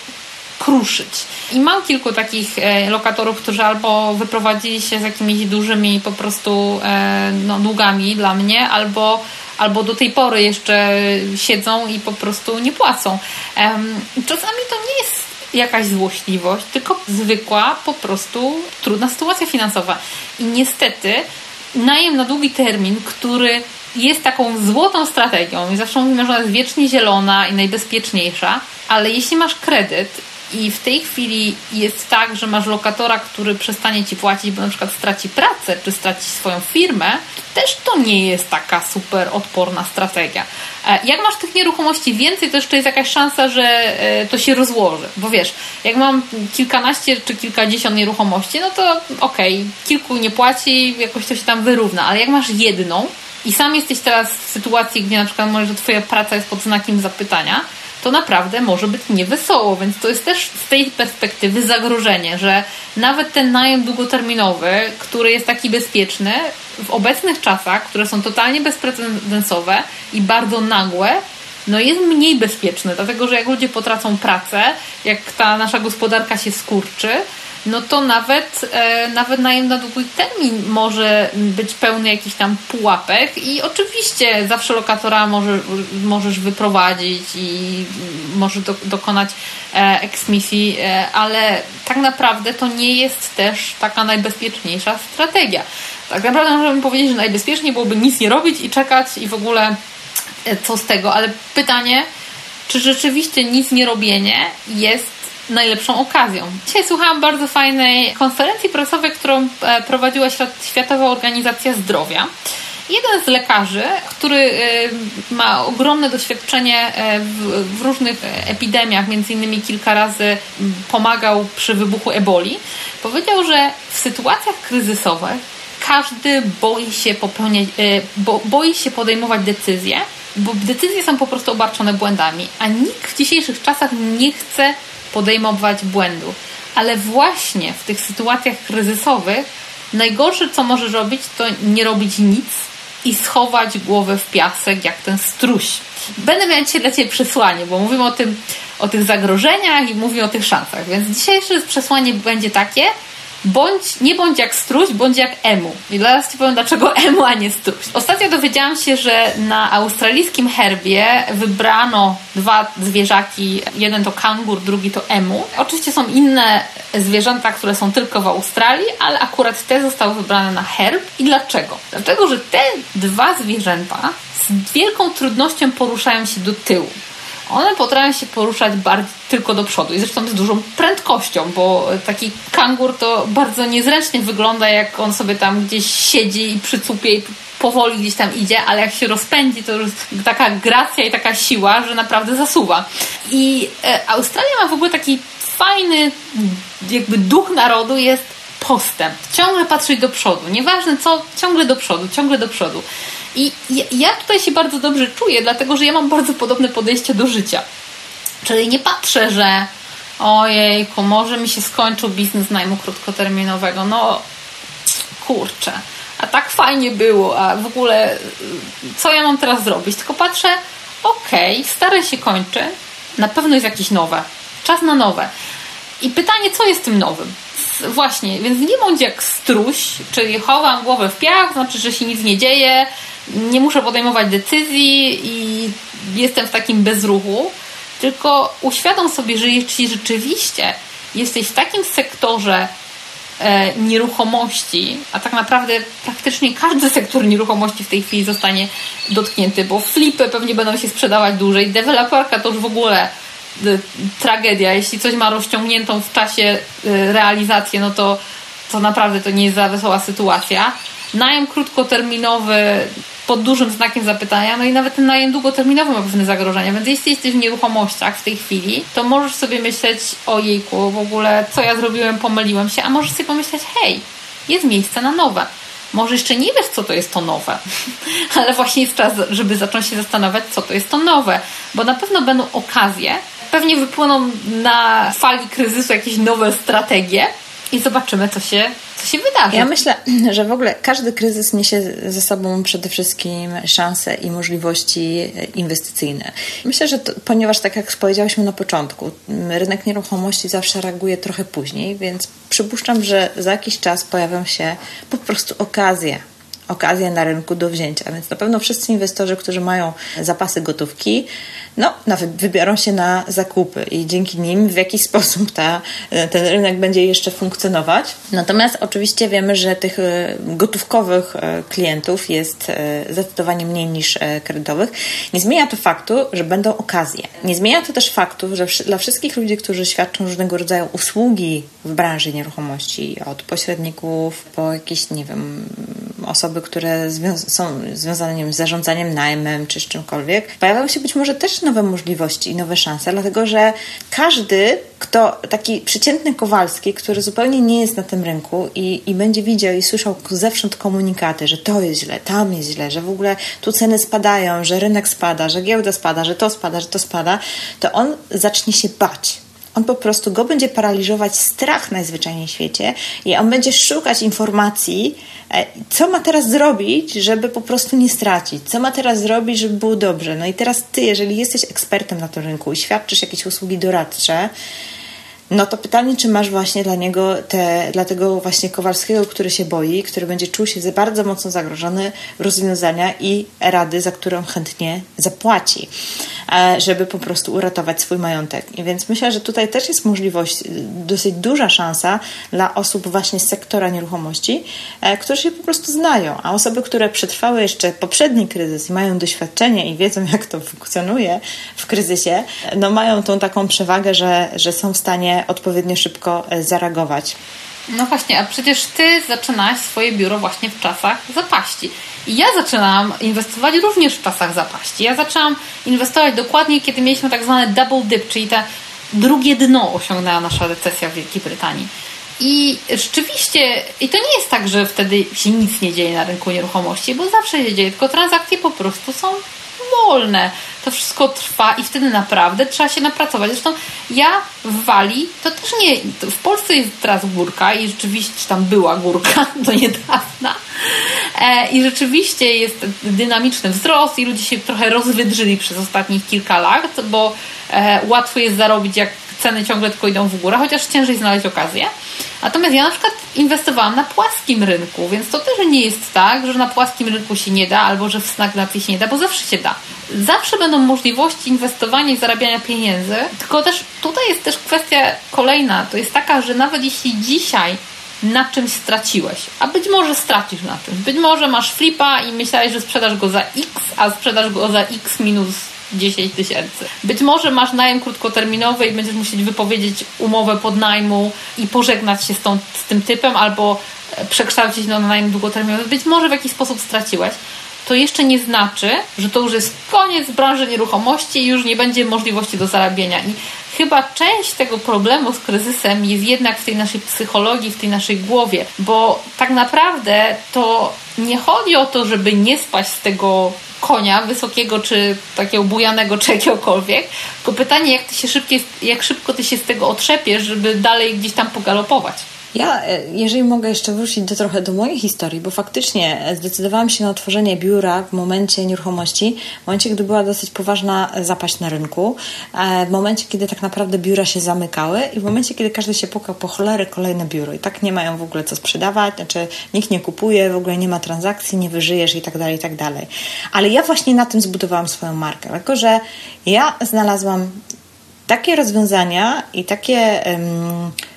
[0.65, 1.27] kruszyć.
[1.53, 6.81] I mam kilku takich e, lokatorów, którzy albo wyprowadzili się z jakimiś dużymi po prostu
[6.85, 9.25] e, no, długami dla mnie, albo
[9.59, 10.93] albo do tej pory jeszcze
[11.37, 13.19] siedzą i po prostu nie płacą.
[14.27, 19.99] Czasami to nie jest jakaś złośliwość, tylko zwykła po prostu trudna sytuacja finansowa.
[20.39, 21.15] I niestety
[21.75, 23.63] najem na długi termin, który
[23.97, 29.11] jest taką złotą strategią i zawsze mówimy, że ona jest wiecznie zielona i najbezpieczniejsza, ale
[29.11, 30.21] jeśli masz kredyt
[30.53, 34.69] i w tej chwili jest tak, że masz lokatora, który przestanie ci płacić, bo na
[34.69, 39.85] przykład straci pracę, czy straci swoją firmę, to też to nie jest taka super odporna
[39.85, 40.45] strategia.
[40.87, 44.55] E, jak masz tych nieruchomości więcej, to jeszcze jest jakaś szansa, że e, to się
[44.55, 45.09] rozłoży.
[45.17, 46.23] Bo wiesz, jak mam
[46.55, 51.65] kilkanaście czy kilkadziesiąt nieruchomości, no to okej, okay, kilku nie płaci, jakoś to się tam
[51.65, 53.07] wyrówna, ale jak masz jedną
[53.45, 56.63] i sam jesteś teraz w sytuacji, gdzie na przykład może, że twoja praca jest pod
[56.63, 57.61] znakiem zapytania,
[58.03, 62.65] to naprawdę może być niewesoło, więc to jest też z tej perspektywy zagrożenie, że
[62.97, 66.33] nawet ten najem długoterminowy, który jest taki bezpieczny,
[66.85, 69.83] w obecnych czasach, które są totalnie bezprecedensowe
[70.13, 71.13] i bardzo nagłe,
[71.67, 74.63] no jest mniej bezpieczny, dlatego że jak ludzie potracą pracę,
[75.05, 77.09] jak ta nasza gospodarka się skurczy,
[77.67, 83.39] no to nawet, e, nawet najem na długi termin może być pełny jakichś tam pułapek
[83.39, 85.59] i oczywiście zawsze lokatora może,
[86.05, 87.85] możesz wyprowadzić i
[88.37, 89.31] może do, dokonać
[89.75, 95.63] e, eksmisji, e, ale tak naprawdę to nie jest też taka najbezpieczniejsza strategia.
[96.09, 99.77] Tak naprawdę możemy powiedzieć, że najbezpieczniej byłoby nic nie robić i czekać i w ogóle
[100.63, 102.03] co z tego, ale pytanie,
[102.69, 106.47] czy rzeczywiście nic nie robienie jest najlepszą okazją.
[106.67, 110.27] Dzisiaj słuchałam bardzo fajnej konferencji prasowej, którą e, prowadziła
[110.63, 112.27] Światowa Organizacja Zdrowia.
[112.91, 119.95] Jeden z lekarzy, który e, ma ogromne doświadczenie e, w, różnych epidemiach, między innymi kilka
[119.95, 120.37] razy
[120.91, 122.59] pomagał przy wybuchu eboli,
[123.03, 127.69] powiedział, że w sytuacjach kryzysowych każdy boi się popełniać,
[128.17, 130.01] bo, boi się podejmować decyzje,
[130.37, 134.75] bo decyzje są po prostu obarczone błędami, a nikt w dzisiejszych czasach nie chce
[135.13, 136.35] podejmować błędu.
[136.75, 139.47] Ale właśnie w tych sytuacjach kryzysowych
[139.93, 142.47] najgorsze, co możesz robić, to nie robić nic
[143.05, 145.79] i schować głowę w piasek, jak ten struś.
[146.19, 148.43] Będę miała dzisiaj dla Ciebie przesłanie, bo mówimy o tym,
[148.79, 150.89] o tych zagrożeniach i mówimy o tych szansach.
[150.89, 152.83] Więc dzisiejsze przesłanie będzie takie,
[153.45, 155.77] bądź, nie bądź jak struś, bądź jak emu.
[155.91, 157.85] I zaraz Ci powiem, dlaczego emu, a nie struś.
[157.95, 163.63] Ostatnio dowiedziałam się, że na australijskim herbie wybrano dwa zwierzaki.
[163.75, 165.45] Jeden to kangur, drugi to emu.
[165.57, 170.63] Oczywiście są inne zwierzęta, które są tylko w Australii, ale akurat te zostały wybrane na
[170.63, 171.03] herb.
[171.19, 171.79] I dlaczego?
[171.91, 172.63] Dlatego, że te
[172.95, 174.09] dwa zwierzęta
[174.49, 176.89] z wielką trudnością poruszają się do tyłu
[177.51, 182.31] one potrafią się poruszać bardziej tylko do przodu i zresztą z dużą prędkością, bo taki
[182.53, 187.23] kangur to bardzo niezręcznie wygląda, jak on sobie tam gdzieś siedzi i przycupie i
[187.59, 189.91] powoli gdzieś tam idzie, ale jak się rozpędzi, to już
[190.25, 192.85] taka gracja i taka siła, że naprawdę zasuwa.
[193.31, 196.11] I e, Australia ma w ogóle taki fajny
[196.91, 198.23] jakby duch narodu jest
[198.61, 199.15] postęp.
[199.33, 200.49] Ciągle patrzeć do przodu.
[200.49, 202.83] Nieważne co, ciągle do przodu, ciągle do przodu.
[203.35, 203.53] I
[203.91, 207.63] ja tutaj się bardzo dobrze czuję, dlatego że ja mam bardzo podobne podejście do życia.
[208.45, 209.67] Czyli nie patrzę, że
[210.19, 213.85] ojejku, może mi się skończył biznes najmu krótkoterminowego.
[213.85, 214.23] No
[215.27, 215.73] kurczę,
[216.19, 218.19] a tak fajnie było, a w ogóle
[218.97, 219.97] co ja mam teraz zrobić?
[219.97, 220.49] Tylko patrzę,
[221.03, 222.65] okej, okay, stare się kończy,
[223.19, 224.23] na pewno jest jakieś nowe.
[224.65, 225.29] Czas na nowe.
[226.03, 227.35] I pytanie, co jest tym nowym?
[227.81, 232.23] Właśnie, więc nie bądź jak struś, czyli chowam głowę w piach, znaczy, że się nic
[232.23, 232.87] nie dzieje,
[233.35, 235.69] nie muszę podejmować decyzji i
[236.15, 237.51] jestem w takim bezruchu,
[238.01, 240.75] tylko uświadom sobie, że jeśli rzeczywiście
[241.15, 242.69] jesteś w takim sektorze
[243.41, 248.69] e, nieruchomości, a tak naprawdę praktycznie każdy sektor nieruchomości w tej chwili zostanie
[249.09, 253.09] dotknięty, bo flipy pewnie będą się sprzedawać dłużej, deweloperka to już w ogóle e,
[254.21, 254.73] tragedia.
[254.73, 258.19] Jeśli coś ma rozciągniętą w czasie e, realizację, no to,
[258.73, 260.73] to naprawdę to nie jest za wesoła sytuacja.
[261.15, 262.89] Najem krótkoterminowy
[263.27, 267.13] pod dużym znakiem zapytania, no i nawet ten najem długoterminowy ma pewne zagrożenia, więc jeśli
[267.13, 271.63] jesteś w nieruchomościach w tej chwili, to możesz sobie myśleć o jejku, w ogóle co
[271.63, 274.01] ja zrobiłem, pomyliłem się, a możesz sobie pomyśleć, hej,
[274.49, 275.47] jest miejsce na nowe.
[275.93, 277.59] Może jeszcze nie wiesz, co to jest to nowe,
[278.37, 281.41] ale właśnie jest czas, żeby zacząć się zastanawiać, co to jest to nowe,
[281.75, 283.15] bo na pewno będą okazje,
[283.51, 284.31] pewnie wypłyną
[284.63, 287.27] na fali kryzysu jakieś nowe strategie,
[287.73, 288.65] i zobaczymy, co się,
[288.97, 289.57] co się wydarzy.
[289.57, 289.95] Ja myślę,
[290.37, 296.33] że w ogóle każdy kryzys niesie ze sobą przede wszystkim szanse i możliwości inwestycyjne.
[296.65, 299.11] Myślę, że to, ponieważ, tak jak powiedziałyśmy na początku,
[299.49, 304.77] rynek nieruchomości zawsze reaguje trochę później, więc przypuszczam, że za jakiś czas pojawią się
[305.11, 306.19] po prostu okazje
[306.71, 308.13] okazje na rynku do wzięcia.
[308.13, 311.27] Więc na pewno wszyscy inwestorzy, którzy mają zapasy gotówki,
[311.77, 315.83] no, nawet wybiorą się na zakupy i dzięki nim w jakiś sposób ta,
[316.31, 318.15] ten rynek będzie jeszcze funkcjonować.
[318.33, 324.93] Natomiast oczywiście wiemy, że tych e, gotówkowych e, klientów jest e, zdecydowanie mniej niż kredytowych.
[325.35, 327.25] Nie zmienia to faktu, że będą okazje.
[327.45, 331.93] Nie zmienia to też faktu, że dla wszystkich ludzi, którzy świadczą różnego rodzaju usługi w
[331.93, 335.69] branży nieruchomości, od pośredników po jakieś, nie wiem,
[336.27, 341.60] osoby, które są związane z zarządzaniem najmem czy z czymkolwiek, pojawiają się być może też
[341.63, 343.73] nowe możliwości i nowe szanse, dlatego że
[344.11, 349.43] każdy, kto taki przeciętny Kowalski, który zupełnie nie jest na tym rynku i, i będzie
[349.43, 353.37] widział i słyszał zewsząd komunikaty, że to jest źle, tam jest źle, że w ogóle
[353.61, 357.39] tu ceny spadają, że rynek spada, że giełda spada, że to spada, że to spada,
[357.81, 362.95] to on zacznie się bać on po prostu go będzie paraliżować strach najzwyczajniej w świecie
[363.25, 365.15] i on będzie szukać informacji,
[365.51, 369.75] e, co ma teraz zrobić, żeby po prostu nie stracić, co ma teraz zrobić, żeby
[369.75, 370.37] było dobrze.
[370.37, 374.49] No i teraz ty, jeżeli jesteś ekspertem na tym rynku i świadczysz jakieś usługi doradcze,
[375.51, 379.65] no to pytanie, czy masz właśnie dla niego, te, dla tego właśnie Kowalskiego, który się
[379.65, 385.89] boi, który będzie czuł się bardzo mocno zagrożony, rozwiązania i rady, za którą chętnie zapłaci,
[386.53, 388.79] e, żeby po prostu uratować swój majątek.
[388.79, 390.65] I więc myślę, że tutaj też jest możliwość,
[391.07, 394.65] dosyć duża szansa dla osób właśnie z sektora nieruchomości,
[395.01, 399.19] e, którzy się po prostu znają, a osoby, które przetrwały jeszcze poprzedni kryzys i mają
[399.19, 401.41] doświadczenie i wiedzą, jak to funkcjonuje
[401.77, 402.45] w kryzysie,
[402.77, 407.37] no mają tą taką przewagę, że, że są w stanie odpowiednio szybko e, zareagować.
[407.89, 411.91] No właśnie, a przecież ty zaczynałaś swoje biuro właśnie w czasach zapaści.
[412.27, 415.05] I ja zaczynałam inwestować również w czasach zapaści.
[415.05, 418.63] Ja zaczęłam inwestować dokładnie, kiedy mieliśmy tak zwane double dip, czyli te
[419.13, 421.89] drugie dno osiągnęła nasza recesja w Wielkiej Brytanii.
[422.41, 426.51] I rzeczywiście, i to nie jest tak, że wtedy się nic nie dzieje na rynku
[426.51, 429.29] nieruchomości, bo zawsze się dzieje, tylko transakcje po prostu są
[429.91, 430.51] wolne.
[430.85, 433.51] To wszystko trwa i wtedy naprawdę trzeba się napracować.
[433.51, 433.73] Zresztą
[434.11, 434.31] ja
[434.65, 435.97] w Walii, to też nie,
[436.31, 440.55] w Polsce jest teraz górka i rzeczywiście tam była górka do niedawna
[441.41, 447.01] e, i rzeczywiście jest dynamiczny wzrost i ludzie się trochę rozwydrzyli przez ostatnich kilka lat,
[447.05, 447.37] bo
[447.71, 451.87] e, łatwo jest zarobić jak ceny ciągle tylko idą w górę, chociaż ciężej znaleźć okazję.
[452.43, 456.55] Natomiast ja na przykład inwestowałam na płaskim rynku, więc to też nie jest tak, że
[456.55, 459.45] na płaskim rynku się nie da, albo że w stagnacji się nie da, bo zawsze
[459.45, 459.75] się da.
[460.15, 464.97] Zawsze będą możliwości inwestowania i zarabiania pieniędzy, tylko też tutaj jest też kwestia
[465.31, 467.77] kolejna, to jest taka, że nawet jeśli dzisiaj
[468.23, 470.95] na czymś straciłeś, a być może stracisz na tym.
[470.95, 474.81] Być może masz flipa i myślałeś, że sprzedasz go za X, a sprzedasz go za
[474.81, 475.55] X minus
[475.93, 476.85] 10 tysięcy.
[477.05, 482.41] Być może masz najem krótkoterminowy i będziesz musieć wypowiedzieć umowę podnajmu i pożegnać się z,
[482.41, 483.81] tą, z tym typem albo
[484.17, 485.89] e, przekształcić na najem długoterminowy.
[485.89, 487.33] Być może w jakiś sposób straciłeś.
[487.89, 492.05] To jeszcze nie znaczy, że to już jest koniec branży nieruchomości i już nie będzie
[492.05, 493.19] możliwości do zarabiania.
[493.19, 493.35] I
[493.77, 498.17] chyba część tego problemu z kryzysem jest jednak w tej naszej psychologii, w tej naszej
[498.17, 504.23] głowie, bo tak naprawdę to nie chodzi o to, żeby nie spaść z tego konia
[504.23, 507.09] wysokiego, czy takiego bujanego, czy jakiegokolwiek.
[507.37, 511.19] Tylko pytanie, jak, ty się szybkie, jak szybko ty się z tego otrzepiesz, żeby dalej
[511.19, 512.17] gdzieś tam pogalopować.
[512.55, 517.05] Ja, e, jeżeli mogę jeszcze wrócić do, trochę do mojej historii, bo faktycznie zdecydowałam się
[517.05, 522.17] na otworzenie biura w momencie nieruchomości, w momencie, gdy była dosyć poważna zapaść na rynku,
[522.55, 526.07] e, w momencie, kiedy tak naprawdę biura się zamykały i w momencie, kiedy każdy się
[526.07, 529.91] pukał po cholery kolejne biuro i tak nie mają w ogóle co sprzedawać, znaczy nikt
[529.91, 533.07] nie kupuje, w ogóle nie ma transakcji, nie wyżyjesz i tak dalej, i tak dalej.
[533.53, 536.01] Ale ja właśnie na tym zbudowałam swoją markę, tylko że
[536.47, 537.51] ja znalazłam
[538.31, 540.25] takie rozwiązania i takie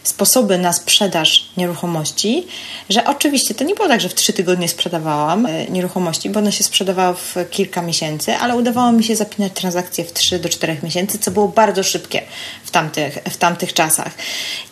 [0.04, 2.47] sposoby na sprzedaż nieruchomości,
[2.89, 6.51] że oczywiście to nie było tak, że w trzy tygodnie sprzedawałam e, nieruchomości, bo one
[6.51, 10.77] się sprzedawały w kilka miesięcy, ale udawało mi się zapinać transakcje w 3 do 4
[10.83, 12.21] miesięcy, co było bardzo szybkie
[12.63, 14.13] w tamtych, w tamtych czasach.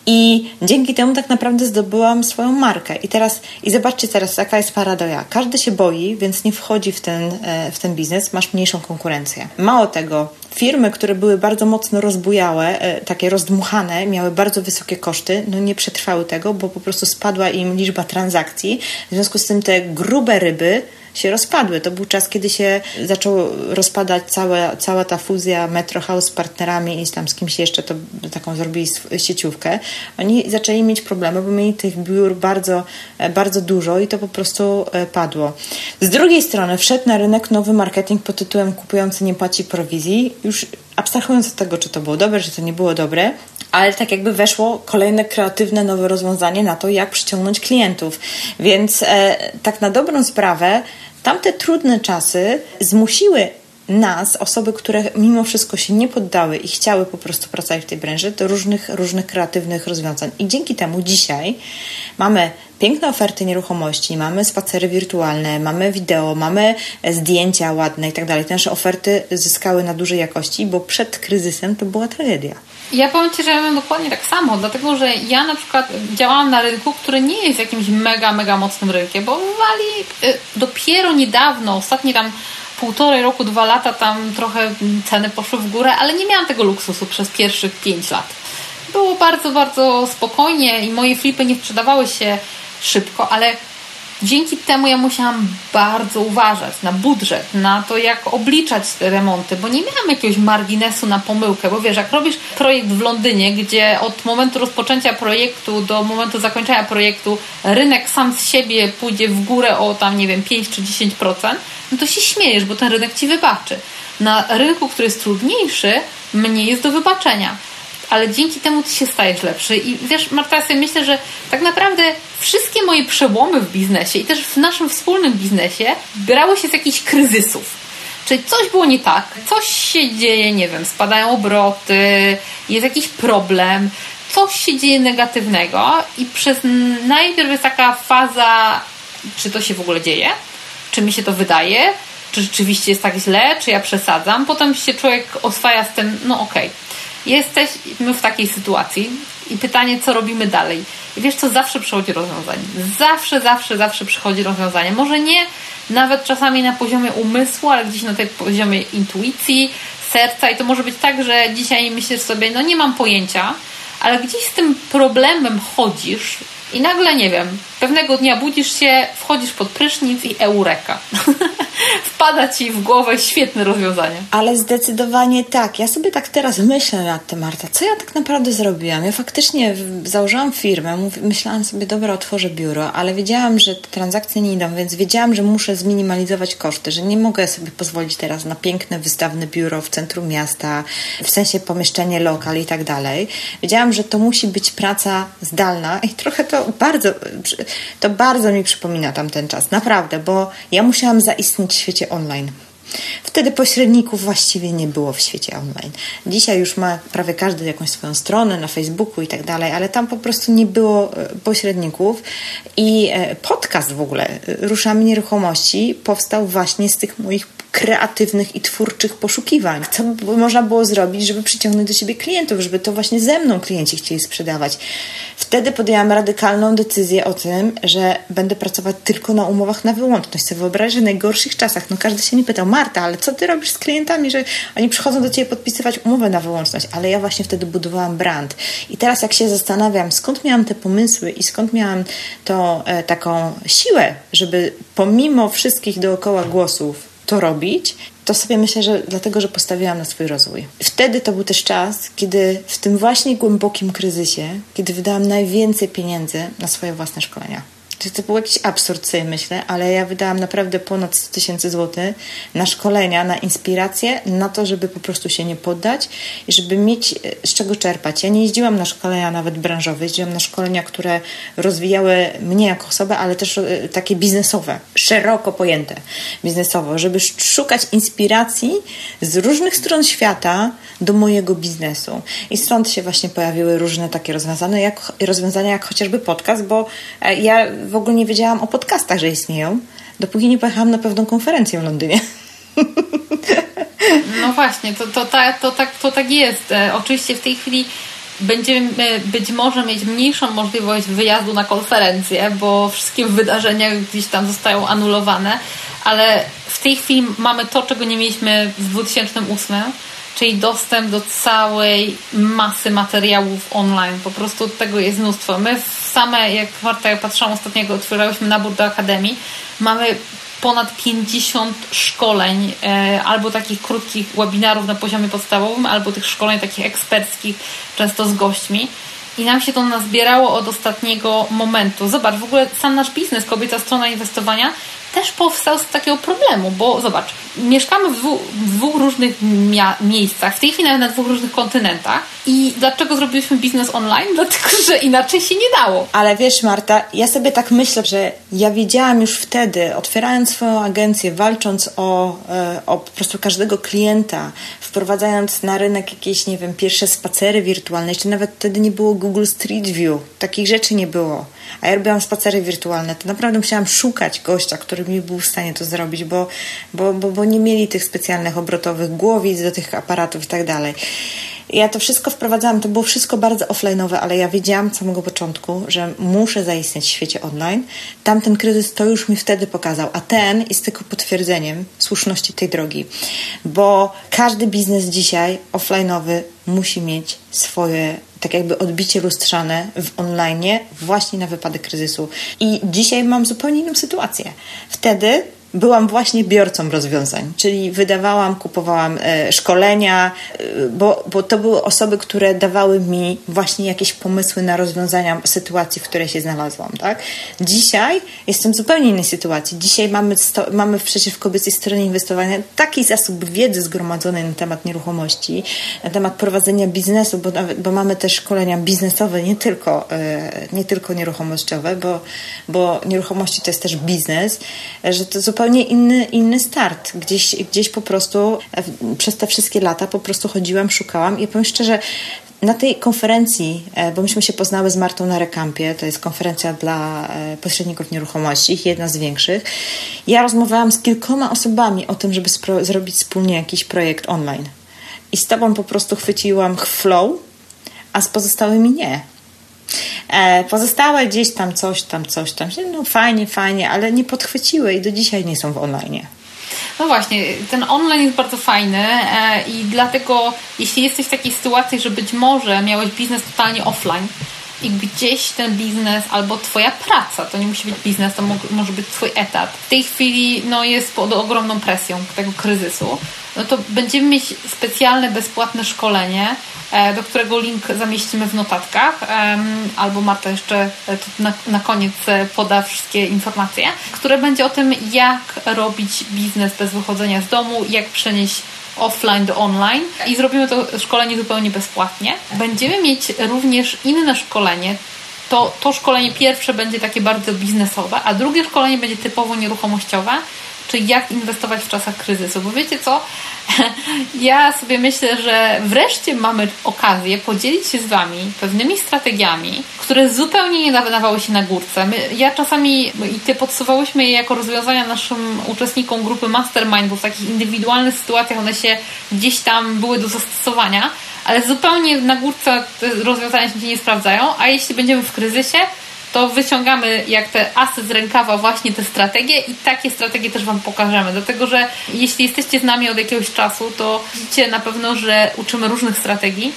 [0.06, 2.96] I dzięki temu tak naprawdę zdobyłam swoją markę.
[2.96, 5.24] I teraz, i zobaczcie teraz, jaka jest paradoja.
[5.30, 9.48] Każdy się boi, więc nie wchodzi w ten, e, w ten biznes, masz mniejszą konkurencję.
[9.58, 15.44] Mało tego, firmy, które były bardzo mocno rozbujałe, e, takie rozdmuchane, miały bardzo wysokie koszty,
[15.48, 18.80] no nie przetrwały tego, bo po prostu spadła im liczba transakcji.
[19.10, 20.82] W związku z tym te grube ryby
[21.14, 21.80] się rozpadły.
[21.80, 27.02] To był czas, kiedy się zaczęło rozpadać cała, cała ta fuzja Metro House z partnerami
[27.02, 27.94] i tam z kimś jeszcze to
[28.30, 29.78] taką zrobili sieciówkę.
[30.18, 32.84] Oni zaczęli mieć problemy, bo mieli tych biur bardzo,
[33.18, 35.52] e, bardzo dużo i to po prostu e, padło.
[36.00, 40.34] Z drugiej strony wszedł na rynek nowy marketing pod tytułem kupujący nie płaci prowizji.
[40.44, 43.30] Już abstrahując od tego, czy to było dobre, czy to nie było dobre,
[43.72, 48.20] ale tak jakby weszło kolejne kreatywne, nowe rozwiązanie na to, jak przyciągnąć klientów.
[48.60, 50.82] Więc e, tak na dobrą sprawę,
[51.22, 53.48] tamte trudne czasy zmusiły
[53.88, 57.98] nas, osoby, które mimo wszystko się nie poddały i chciały po prostu pracować w tej
[57.98, 60.30] branży, do różnych, różnych kreatywnych rozwiązań.
[60.38, 61.54] I dzięki temu dzisiaj
[62.18, 66.74] mamy piękne oferty nieruchomości, mamy spacery wirtualne, mamy wideo, mamy
[67.10, 68.44] zdjęcia ładne i tak dalej.
[68.44, 72.54] Te nasze oferty zyskały na dużej jakości, bo przed kryzysem to była tragedia.
[72.92, 76.50] Ja powiem Ci, że ja mam dokładnie tak samo, dlatego że ja na przykład działałam
[76.50, 81.76] na rynku, który nie jest jakimś mega, mega mocnym rynkiem, bo wali y, dopiero niedawno,
[81.76, 82.32] ostatnie tam
[82.80, 84.74] półtorej roku, dwa lata tam trochę
[85.04, 88.28] ceny poszły w górę, ale nie miałam tego luksusu przez pierwszych pięć lat.
[88.92, 92.38] Było bardzo, bardzo spokojnie i moje flipy nie sprzedawały się
[92.80, 93.56] szybko, ale
[94.22, 99.68] dzięki temu ja musiałam bardzo uważać na budżet, na to, jak obliczać te remonty, bo
[99.68, 104.24] nie miałam jakiegoś marginesu na pomyłkę, bo wiesz, jak robisz projekt w Londynie, gdzie od
[104.24, 109.94] momentu rozpoczęcia projektu do momentu zakończenia projektu rynek sam z siebie pójdzie w górę o
[109.94, 111.54] tam, nie wiem, 5 czy 10%,
[111.92, 113.78] no to się śmiejesz, bo ten rynek ci wybaczy.
[114.20, 115.92] Na rynku, który jest trudniejszy,
[116.34, 117.56] mniej jest do wybaczenia
[118.12, 119.76] ale dzięki temu ty się stajesz lepszy.
[119.76, 121.18] I wiesz, Marta, ja sobie myślę, że
[121.50, 122.02] tak naprawdę
[122.40, 127.02] wszystkie moje przełomy w biznesie i też w naszym wspólnym biznesie brały się z jakichś
[127.02, 127.64] kryzysów.
[128.26, 132.36] Czyli coś było nie tak, coś się dzieje, nie wiem, spadają obroty,
[132.68, 133.90] jest jakiś problem,
[134.32, 136.58] coś się dzieje negatywnego i przez
[137.06, 138.80] najpierw jest taka faza,
[139.36, 140.28] czy to się w ogóle dzieje,
[140.90, 141.92] czy mi się to wydaje,
[142.32, 144.46] czy rzeczywiście jest tak źle, czy ja przesadzam.
[144.46, 146.91] Potem się człowiek oswaja z tym, no okej, okay
[147.26, 149.10] jesteśmy w takiej sytuacji
[149.50, 150.84] i pytanie, co robimy dalej.
[151.16, 152.62] I wiesz, co zawsze przychodzi rozwiązanie.
[152.98, 154.92] Zawsze, zawsze, zawsze przychodzi rozwiązanie.
[154.92, 155.46] Może nie
[155.90, 159.70] nawet czasami na poziomie umysłu, ale gdzieś na tej poziomie intuicji,
[160.10, 163.54] serca i to może być tak, że dzisiaj myślisz sobie, no nie mam pojęcia,
[164.00, 166.38] ale gdzieś z tym problemem chodzisz
[166.72, 170.98] I nagle, nie wiem, pewnego dnia budzisz się, wchodzisz pod prysznic i eureka.
[172.14, 174.16] Wpada ci w głowę świetne rozwiązanie.
[174.30, 175.78] Ale zdecydowanie tak.
[175.78, 179.04] Ja sobie tak teraz myślę nad tym, Marta, co ja tak naprawdę zrobiłam?
[179.04, 184.52] Ja faktycznie założyłam firmę, myślałam sobie, dobra, otworzę biuro, ale wiedziałam, że te transakcje nie
[184.52, 188.98] idą, więc wiedziałam, że muszę zminimalizować koszty, że nie mogę sobie pozwolić teraz na piękne,
[188.98, 190.84] wystawne biuro w centrum miasta,
[191.24, 193.28] w sensie pomieszczenie lokal i tak dalej.
[193.62, 197.08] Wiedziałam, że to musi być praca zdalna i trochę to bardzo,
[198.00, 202.50] to bardzo mi przypomina tamten czas, naprawdę, bo ja musiałam zaistnieć w świecie online.
[203.22, 205.92] Wtedy pośredników właściwie nie było w świecie online.
[206.26, 210.06] Dzisiaj już ma prawie każdy jakąś swoją stronę na Facebooku i tak dalej, ale tam
[210.06, 212.22] po prostu nie było e, pośredników
[212.76, 218.60] i e, podcast w ogóle e, Ruszamy Nieruchomości powstał właśnie z tych moich kreatywnych i
[218.60, 219.84] twórczych poszukiwań.
[219.90, 223.60] Co by można było zrobić, żeby przyciągnąć do siebie klientów, żeby to właśnie ze mną
[223.60, 224.78] klienci chcieli sprzedawać.
[225.36, 230.46] Wtedy podjęłam radykalną decyzję o tym, że będę pracować tylko na umowach na wyłączność.
[230.46, 233.46] Sobie wyobraź, że w najgorszych czasach, no każdy się nie pytał, Marta, ale co ty
[233.46, 234.44] robisz z klientami, że
[234.76, 238.56] oni przychodzą do ciebie podpisywać umowę na wyłączność, ale ja właśnie wtedy budowałam brand.
[238.90, 242.04] I teraz jak się zastanawiam, skąd miałam te pomysły i skąd miałam
[242.44, 249.02] to e, taką siłę, żeby pomimo wszystkich dookoła głosów to robić, to sobie myślę, że
[249.08, 250.66] dlatego, że postawiłam na swój rozwój.
[250.82, 256.50] Wtedy to był też czas, kiedy w tym właśnie głębokim kryzysie, kiedy wydałam najwięcej pieniędzy
[256.58, 257.62] na swoje własne szkolenia.
[258.10, 262.16] To był jakiś absurd sobie myślę, ale ja wydałam naprawdę ponad 100 tysięcy złotych
[262.54, 266.08] na szkolenia, na inspirację, na to, żeby po prostu się nie poddać
[266.48, 268.22] i żeby mieć e, z czego czerpać.
[268.22, 271.20] Ja nie jeździłam na szkolenia nawet branżowe, jeździłam na szkolenia, które
[271.56, 275.94] rozwijały mnie jako osobę, ale też e, takie biznesowe, szeroko pojęte
[276.44, 278.72] biznesowo, żeby szukać inspiracji
[279.20, 282.22] z różnych stron świata do mojego biznesu.
[282.50, 286.86] I stąd się właśnie pojawiły różne takie rozwiązania, jak, rozwiązania, jak chociażby podcast, bo
[287.20, 289.78] e, ja w ogóle nie wiedziałam o podcastach, że istnieją,
[290.20, 292.20] dopóki nie pojechałam na pewną konferencję w Londynie.
[294.40, 296.72] No właśnie, to, to, to, to, tak, to tak jest.
[296.72, 297.84] E, oczywiście w tej chwili
[298.40, 304.86] będziemy być może mieć mniejszą możliwość wyjazdu na konferencję, bo wszystkie wydarzenia gdzieś tam zostają
[304.86, 305.58] anulowane,
[306.04, 309.82] ale w tej chwili mamy to, czego nie mieliśmy w 2008
[310.42, 314.20] czyli dostęp do całej masy materiałów online.
[314.24, 315.58] Po prostu tego jest mnóstwo.
[315.58, 315.80] My
[316.12, 319.36] same, jak Marta, ja patrzyłam ostatniego, otwierałyśmy nabór do Akademii,
[319.80, 320.16] mamy
[320.60, 326.86] ponad 50 szkoleń, e, albo takich krótkich webinarów na poziomie podstawowym, albo tych szkoleń takich
[326.86, 327.56] eksperckich,
[327.96, 328.88] często z gośćmi.
[329.38, 332.08] I nam się to nazbierało od ostatniego momentu.
[332.08, 334.72] Zobacz, w ogóle sam nasz biznes, kobieca strona inwestowania,
[335.14, 338.20] też powstał z takiego problemu, bo zobacz, mieszkamy w
[338.76, 339.36] dwóch, różnych
[340.00, 344.28] miejscach, w tej chwili na dwóch różnych kontynentach i dlaczego zrobiliśmy biznes online?
[344.34, 346.08] Dlatego, że inaczej się nie dało.
[346.12, 351.32] Ale wiesz Marta, ja sobie tak myślę, że ja wiedziałam już wtedy, otwierając swoją agencję,
[351.32, 357.06] walcząc o, e, o po prostu każdego klienta, wprowadzając na rynek jakieś, nie wiem, pierwsze
[357.06, 361.46] spacery wirtualne, jeszcze nawet wtedy nie było Google Street View, takich rzeczy nie było
[361.80, 365.74] a ja robiłam spacery wirtualne, to naprawdę musiałam szukać gościa, który mi był w stanie
[365.74, 366.48] to zrobić, bo,
[366.94, 370.94] bo, bo, bo nie mieli tych specjalnych obrotowych głowic do tych aparatów i tak dalej.
[371.72, 375.82] Ja to wszystko wprowadzałam, to było wszystko bardzo offline'owe, ale ja wiedziałam od samego początku,
[375.88, 377.82] że muszę zaistnieć w świecie online.
[378.24, 383.06] Tamten kryzys to już mi wtedy pokazał, a ten jest tylko potwierdzeniem słuszności tej drogi,
[383.64, 391.38] bo każdy biznes dzisiaj offline'owy musi mieć swoje tak jakby odbicie lustrzane w online właśnie
[391.38, 392.28] na wypadek kryzysu.
[392.60, 394.52] I dzisiaj mam zupełnie inną sytuację.
[394.88, 395.44] Wtedy
[395.74, 402.18] byłam właśnie biorcą rozwiązań, czyli wydawałam, kupowałam e, szkolenia, e, bo, bo to były osoby,
[402.18, 406.92] które dawały mi właśnie jakieś pomysły na rozwiązania sytuacji, w której się znalazłam.
[407.00, 407.18] Tak?
[407.60, 409.78] Dzisiaj jestem w zupełnie innej sytuacji.
[409.78, 414.84] Dzisiaj mamy, sto, mamy przecież w kobiecej stronie inwestowania taki zasób wiedzy zgromadzonej na temat
[414.84, 415.62] nieruchomości,
[416.04, 421.14] na temat prowadzenia biznesu, bo, bo mamy też szkolenia biznesowe, nie tylko, e, nie tylko
[421.14, 422.20] nieruchomościowe, bo,
[422.68, 424.58] bo nieruchomości to jest też biznes,
[425.04, 427.16] że to zupełnie zupełnie inny, inny start.
[427.16, 428.82] Gdzieś, gdzieś po prostu e,
[429.18, 431.98] przez te wszystkie lata po prostu chodziłam, szukałam i powiem szczerze,
[432.62, 436.72] na tej konferencji, e, bo myśmy się poznały z Martą na Rekampie, to jest konferencja
[436.72, 439.64] dla e, pośredników nieruchomości, jedna z większych.
[440.26, 442.48] Ja rozmawiałam z kilkoma osobami o tym, żeby
[442.80, 444.64] zrobić wspólnie jakiś projekt online.
[445.32, 447.32] I z tobą po prostu chwyciłam flow,
[448.12, 449.31] a z pozostałymi nie.
[450.28, 455.00] E, pozostałe gdzieś tam coś tam, coś tam, no fajnie, fajnie, ale nie podchwyciły i
[455.00, 456.26] do dzisiaj nie są w online.
[456.98, 462.00] No właśnie, ten online jest bardzo fajny e, i dlatego jeśli jesteś w takiej sytuacji,
[462.00, 464.28] że być może miałeś biznes totalnie offline,
[464.82, 469.06] i gdzieś ten biznes albo twoja praca, to nie musi być biznes, to może być
[469.06, 473.18] twój etat, w tej chwili no, jest pod ogromną presją tego kryzysu,
[473.56, 476.56] no to będziemy mieć specjalne, bezpłatne szkolenie,
[477.16, 479.20] do którego link zamieścimy w notatkach,
[479.96, 484.94] albo Marta jeszcze e, na, na koniec e, poda wszystkie informacje, które będzie o tym,
[485.12, 488.62] jak robić biznes bez wychodzenia z domu, jak przenieść
[488.96, 492.34] offline do online i zrobimy to szkolenie zupełnie bezpłatnie.
[492.52, 494.96] Będziemy mieć również inne szkolenie.
[495.48, 500.32] To, to szkolenie pierwsze będzie takie bardzo biznesowe, a drugie szkolenie będzie typowo nieruchomościowe,
[500.88, 502.60] czyli jak inwestować w czasach kryzysu.
[502.60, 503.20] Bo wiecie co?
[504.40, 510.84] Ja sobie myślę, że wreszcie mamy okazję podzielić się z Wami pewnymi strategiami, które zupełnie
[510.84, 512.06] nie nadawały się na górce.
[512.06, 517.20] My, ja czasami i Ty podsuwałyśmy je jako rozwiązania naszym uczestnikom grupy Mastermind, bo w
[517.20, 518.98] takich indywidualnych sytuacjach one się
[519.32, 521.10] gdzieś tam były do zastosowania,
[521.44, 525.78] ale zupełnie na górce te rozwiązania się nie sprawdzają, a jeśli będziemy w kryzysie,
[526.32, 530.80] to wyciągamy jak te asy z rękawa właśnie te strategie i takie strategie też Wam
[530.80, 531.32] pokażemy.
[531.32, 535.88] Dlatego, że jeśli jesteście z nami od jakiegoś czasu, to widzicie na pewno, że uczymy
[535.88, 536.72] różnych strategii.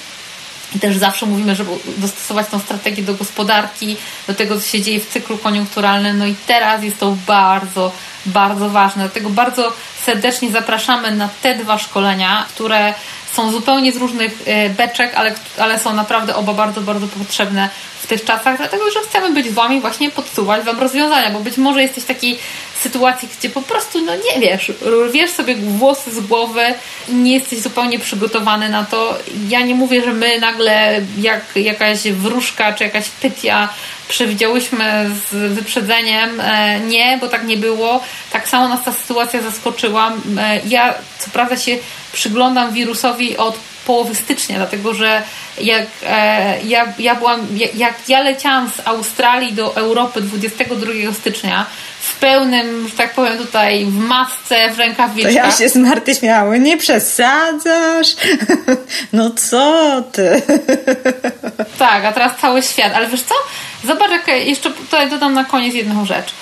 [0.75, 3.97] I też zawsze mówimy, żeby dostosować tą strategię do gospodarki,
[4.27, 6.17] do tego, co się dzieje w cyklu koniunkturalnym.
[6.17, 7.91] No i teraz jest to bardzo,
[8.25, 9.03] bardzo ważne.
[9.03, 9.73] Dlatego bardzo
[10.05, 12.93] serdecznie zapraszamy na te dwa szkolenia, które
[13.33, 17.69] są zupełnie z różnych e, beczek, ale, ale są naprawdę oba bardzo, bardzo potrzebne
[18.05, 21.57] w tych czasach, dlatego że chcemy być z Wami właśnie podsuwać Wam rozwiązania, bo być
[21.57, 22.39] może jesteś w takiej
[22.81, 24.71] sytuacji, gdzie po prostu, no nie wiesz,
[25.11, 26.73] wiesz sobie włosy z głowy
[27.09, 29.17] nie jesteś zupełnie przygotowany na to.
[29.47, 33.69] Ja nie mówię, że my nagle jak jakaś wróżka czy jakaś pytia
[34.07, 36.41] przewidziałyśmy z wyprzedzeniem.
[36.41, 38.03] E, nie, bo tak nie było.
[38.31, 40.13] Tak samo nas ta sytuacja zaskoczyła.
[40.37, 41.77] E, ja co prawda się
[42.13, 45.23] przyglądam wirusowi od połowy stycznia, dlatego że
[45.61, 51.65] jak e, ja, ja byłam, jak ja leciałam z Australii do Europy 22 stycznia
[52.01, 55.33] w pełnym, że tak powiem tutaj, w masce, w rękawiczkach.
[55.33, 58.07] To ja się z Marty śmiały, nie przesadzasz?
[59.13, 60.41] No co ty?
[61.79, 62.93] Tak, a teraz cały świat.
[62.95, 63.35] Ale wiesz co?
[63.87, 66.33] Zobacz, jak jeszcze tutaj dodam na koniec jedną rzecz.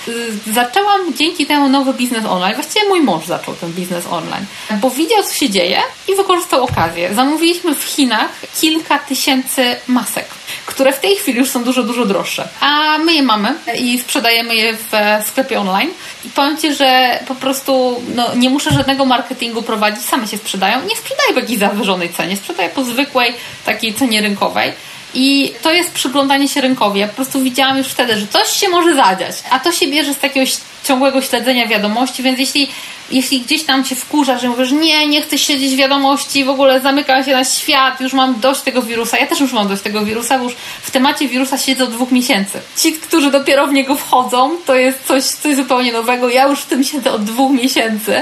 [0.53, 2.55] Zaczęłam dzięki temu nowy biznes online.
[2.55, 4.45] Właściwie mój mąż zaczął ten biznes online,
[4.81, 7.15] bo widział, co się dzieje i wykorzystał okazję.
[7.15, 8.29] Zamówiliśmy w Chinach
[8.61, 10.25] kilka tysięcy masek,
[10.65, 12.47] które w tej chwili już są dużo, dużo droższe.
[12.59, 14.91] A my je mamy i sprzedajemy je w
[15.27, 15.89] sklepie online.
[16.25, 20.81] I powiem Ci, że po prostu no, nie muszę żadnego marketingu prowadzić, same się sprzedają.
[20.85, 23.33] Nie sprzedaję w jakiejś zawyżonej cenie, sprzedaję po zwykłej
[23.65, 24.71] takiej cenie rynkowej.
[25.13, 26.99] I to jest przyglądanie się rynkowi.
[26.99, 30.13] Ja po prostu widziałam już wtedy, że coś się może zadziać, a to się bierze
[30.13, 30.51] z takiego
[30.83, 32.69] ciągłego śledzenia wiadomości, więc jeśli,
[33.11, 37.23] jeśli gdzieś tam cię wkurza, że mówisz, nie, nie chcę śledzić wiadomości, w ogóle zamykam
[37.23, 39.17] się na świat, już mam dość tego wirusa.
[39.17, 42.11] Ja też już mam dość tego wirusa, bo już w temacie wirusa siedzę od dwóch
[42.11, 42.61] miesięcy.
[42.77, 46.29] Ci, którzy dopiero w niego wchodzą, to jest coś, coś zupełnie nowego.
[46.29, 48.21] Ja już w tym siedzę od dwóch miesięcy.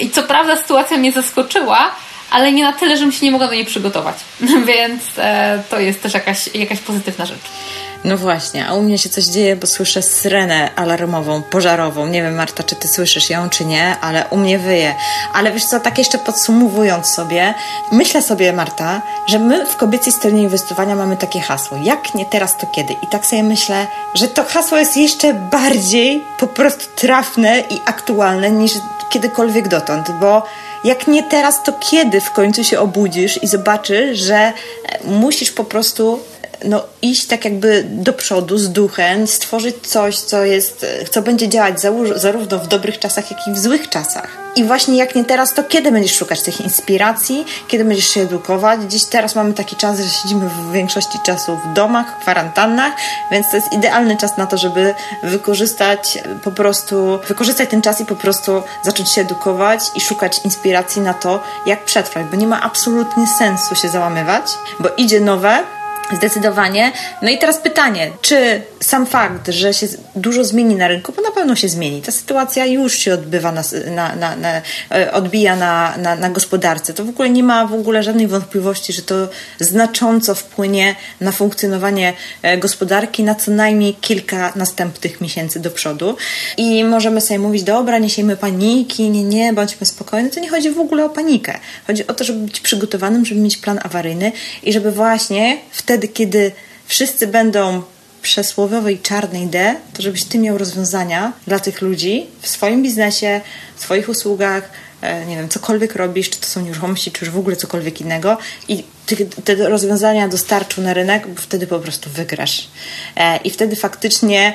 [0.00, 1.90] I co prawda sytuacja mnie zaskoczyła,
[2.30, 4.16] ale nie na tyle, żebym się nie mogła do niej przygotować.
[4.66, 7.40] Więc e, to jest też jakaś, jakaś pozytywna rzecz.
[8.04, 12.06] No właśnie, a u mnie się coś dzieje, bo słyszę syrenę alarmową, pożarową.
[12.06, 14.94] Nie wiem, Marta, czy ty słyszysz ją, czy nie, ale u mnie wyje.
[15.32, 17.54] Ale wiesz co, tak jeszcze podsumowując sobie,
[17.92, 21.78] myślę sobie, Marta, że my w kobiecej stronie inwestowania mamy takie hasło.
[21.82, 22.92] Jak nie teraz, to kiedy?
[22.92, 28.50] I tak sobie myślę, że to hasło jest jeszcze bardziej po prostu trafne i aktualne
[28.50, 28.72] niż
[29.10, 30.42] kiedykolwiek dotąd, bo
[30.84, 34.52] jak nie teraz, to kiedy w końcu się obudzisz i zobaczysz, że e,
[35.04, 36.20] musisz po prostu
[36.64, 41.80] no, iść tak jakby do przodu z duchem, stworzyć coś, co jest, co będzie działać
[42.16, 44.48] zarówno w dobrych czasach, jak i w złych czasach.
[44.56, 48.80] I właśnie jak nie teraz, to kiedy będziesz szukać tych inspiracji, kiedy będziesz się edukować?
[48.88, 52.92] Dziś teraz mamy taki czas, że siedzimy w większości czasu w domach, kwarantannach,
[53.30, 58.06] więc to jest idealny czas na to, żeby wykorzystać po prostu, wykorzystać ten czas i
[58.06, 62.62] po prostu zacząć się edukować i szukać inspiracji na to, jak przetrwać, bo nie ma
[62.62, 64.44] absolutnie sensu się załamywać,
[64.80, 65.58] bo idzie nowe,
[66.16, 66.92] Zdecydowanie.
[67.22, 69.86] No i teraz pytanie, czy sam fakt, że się
[70.16, 73.62] dużo zmieni na rynku, bo na pewno się zmieni, ta sytuacja już się odbywa na,
[73.94, 77.74] na, na, na e, odbija na, na, na gospodarce, to w ogóle nie ma w
[77.74, 79.28] ogóle żadnej wątpliwości, że to
[79.60, 86.16] znacząco wpłynie na funkcjonowanie e, gospodarki na co najmniej kilka następnych miesięcy do przodu.
[86.56, 90.30] I możemy sobie mówić, dobra, nie siejmy paniki, nie, nie, bądźmy spokojni.
[90.30, 91.58] To nie chodzi w ogóle o panikę.
[91.86, 94.32] Chodzi o to, żeby być przygotowanym, żeby mieć plan awaryjny
[94.62, 96.52] i żeby właśnie wtedy wtedy, kiedy
[96.86, 97.82] wszyscy będą
[98.22, 103.40] przesłowiowej czarnej D, to żebyś ty miał rozwiązania dla tych ludzi w swoim biznesie,
[103.76, 104.70] w swoich usługach,
[105.02, 108.38] e, nie wiem, cokolwiek robisz, czy to są nieruchomości, czy już w ogóle cokolwiek innego
[108.68, 108.84] i
[109.44, 112.68] te rozwiązania dostarczył na rynek, bo wtedy po prostu wygrasz.
[113.16, 114.54] E, I wtedy faktycznie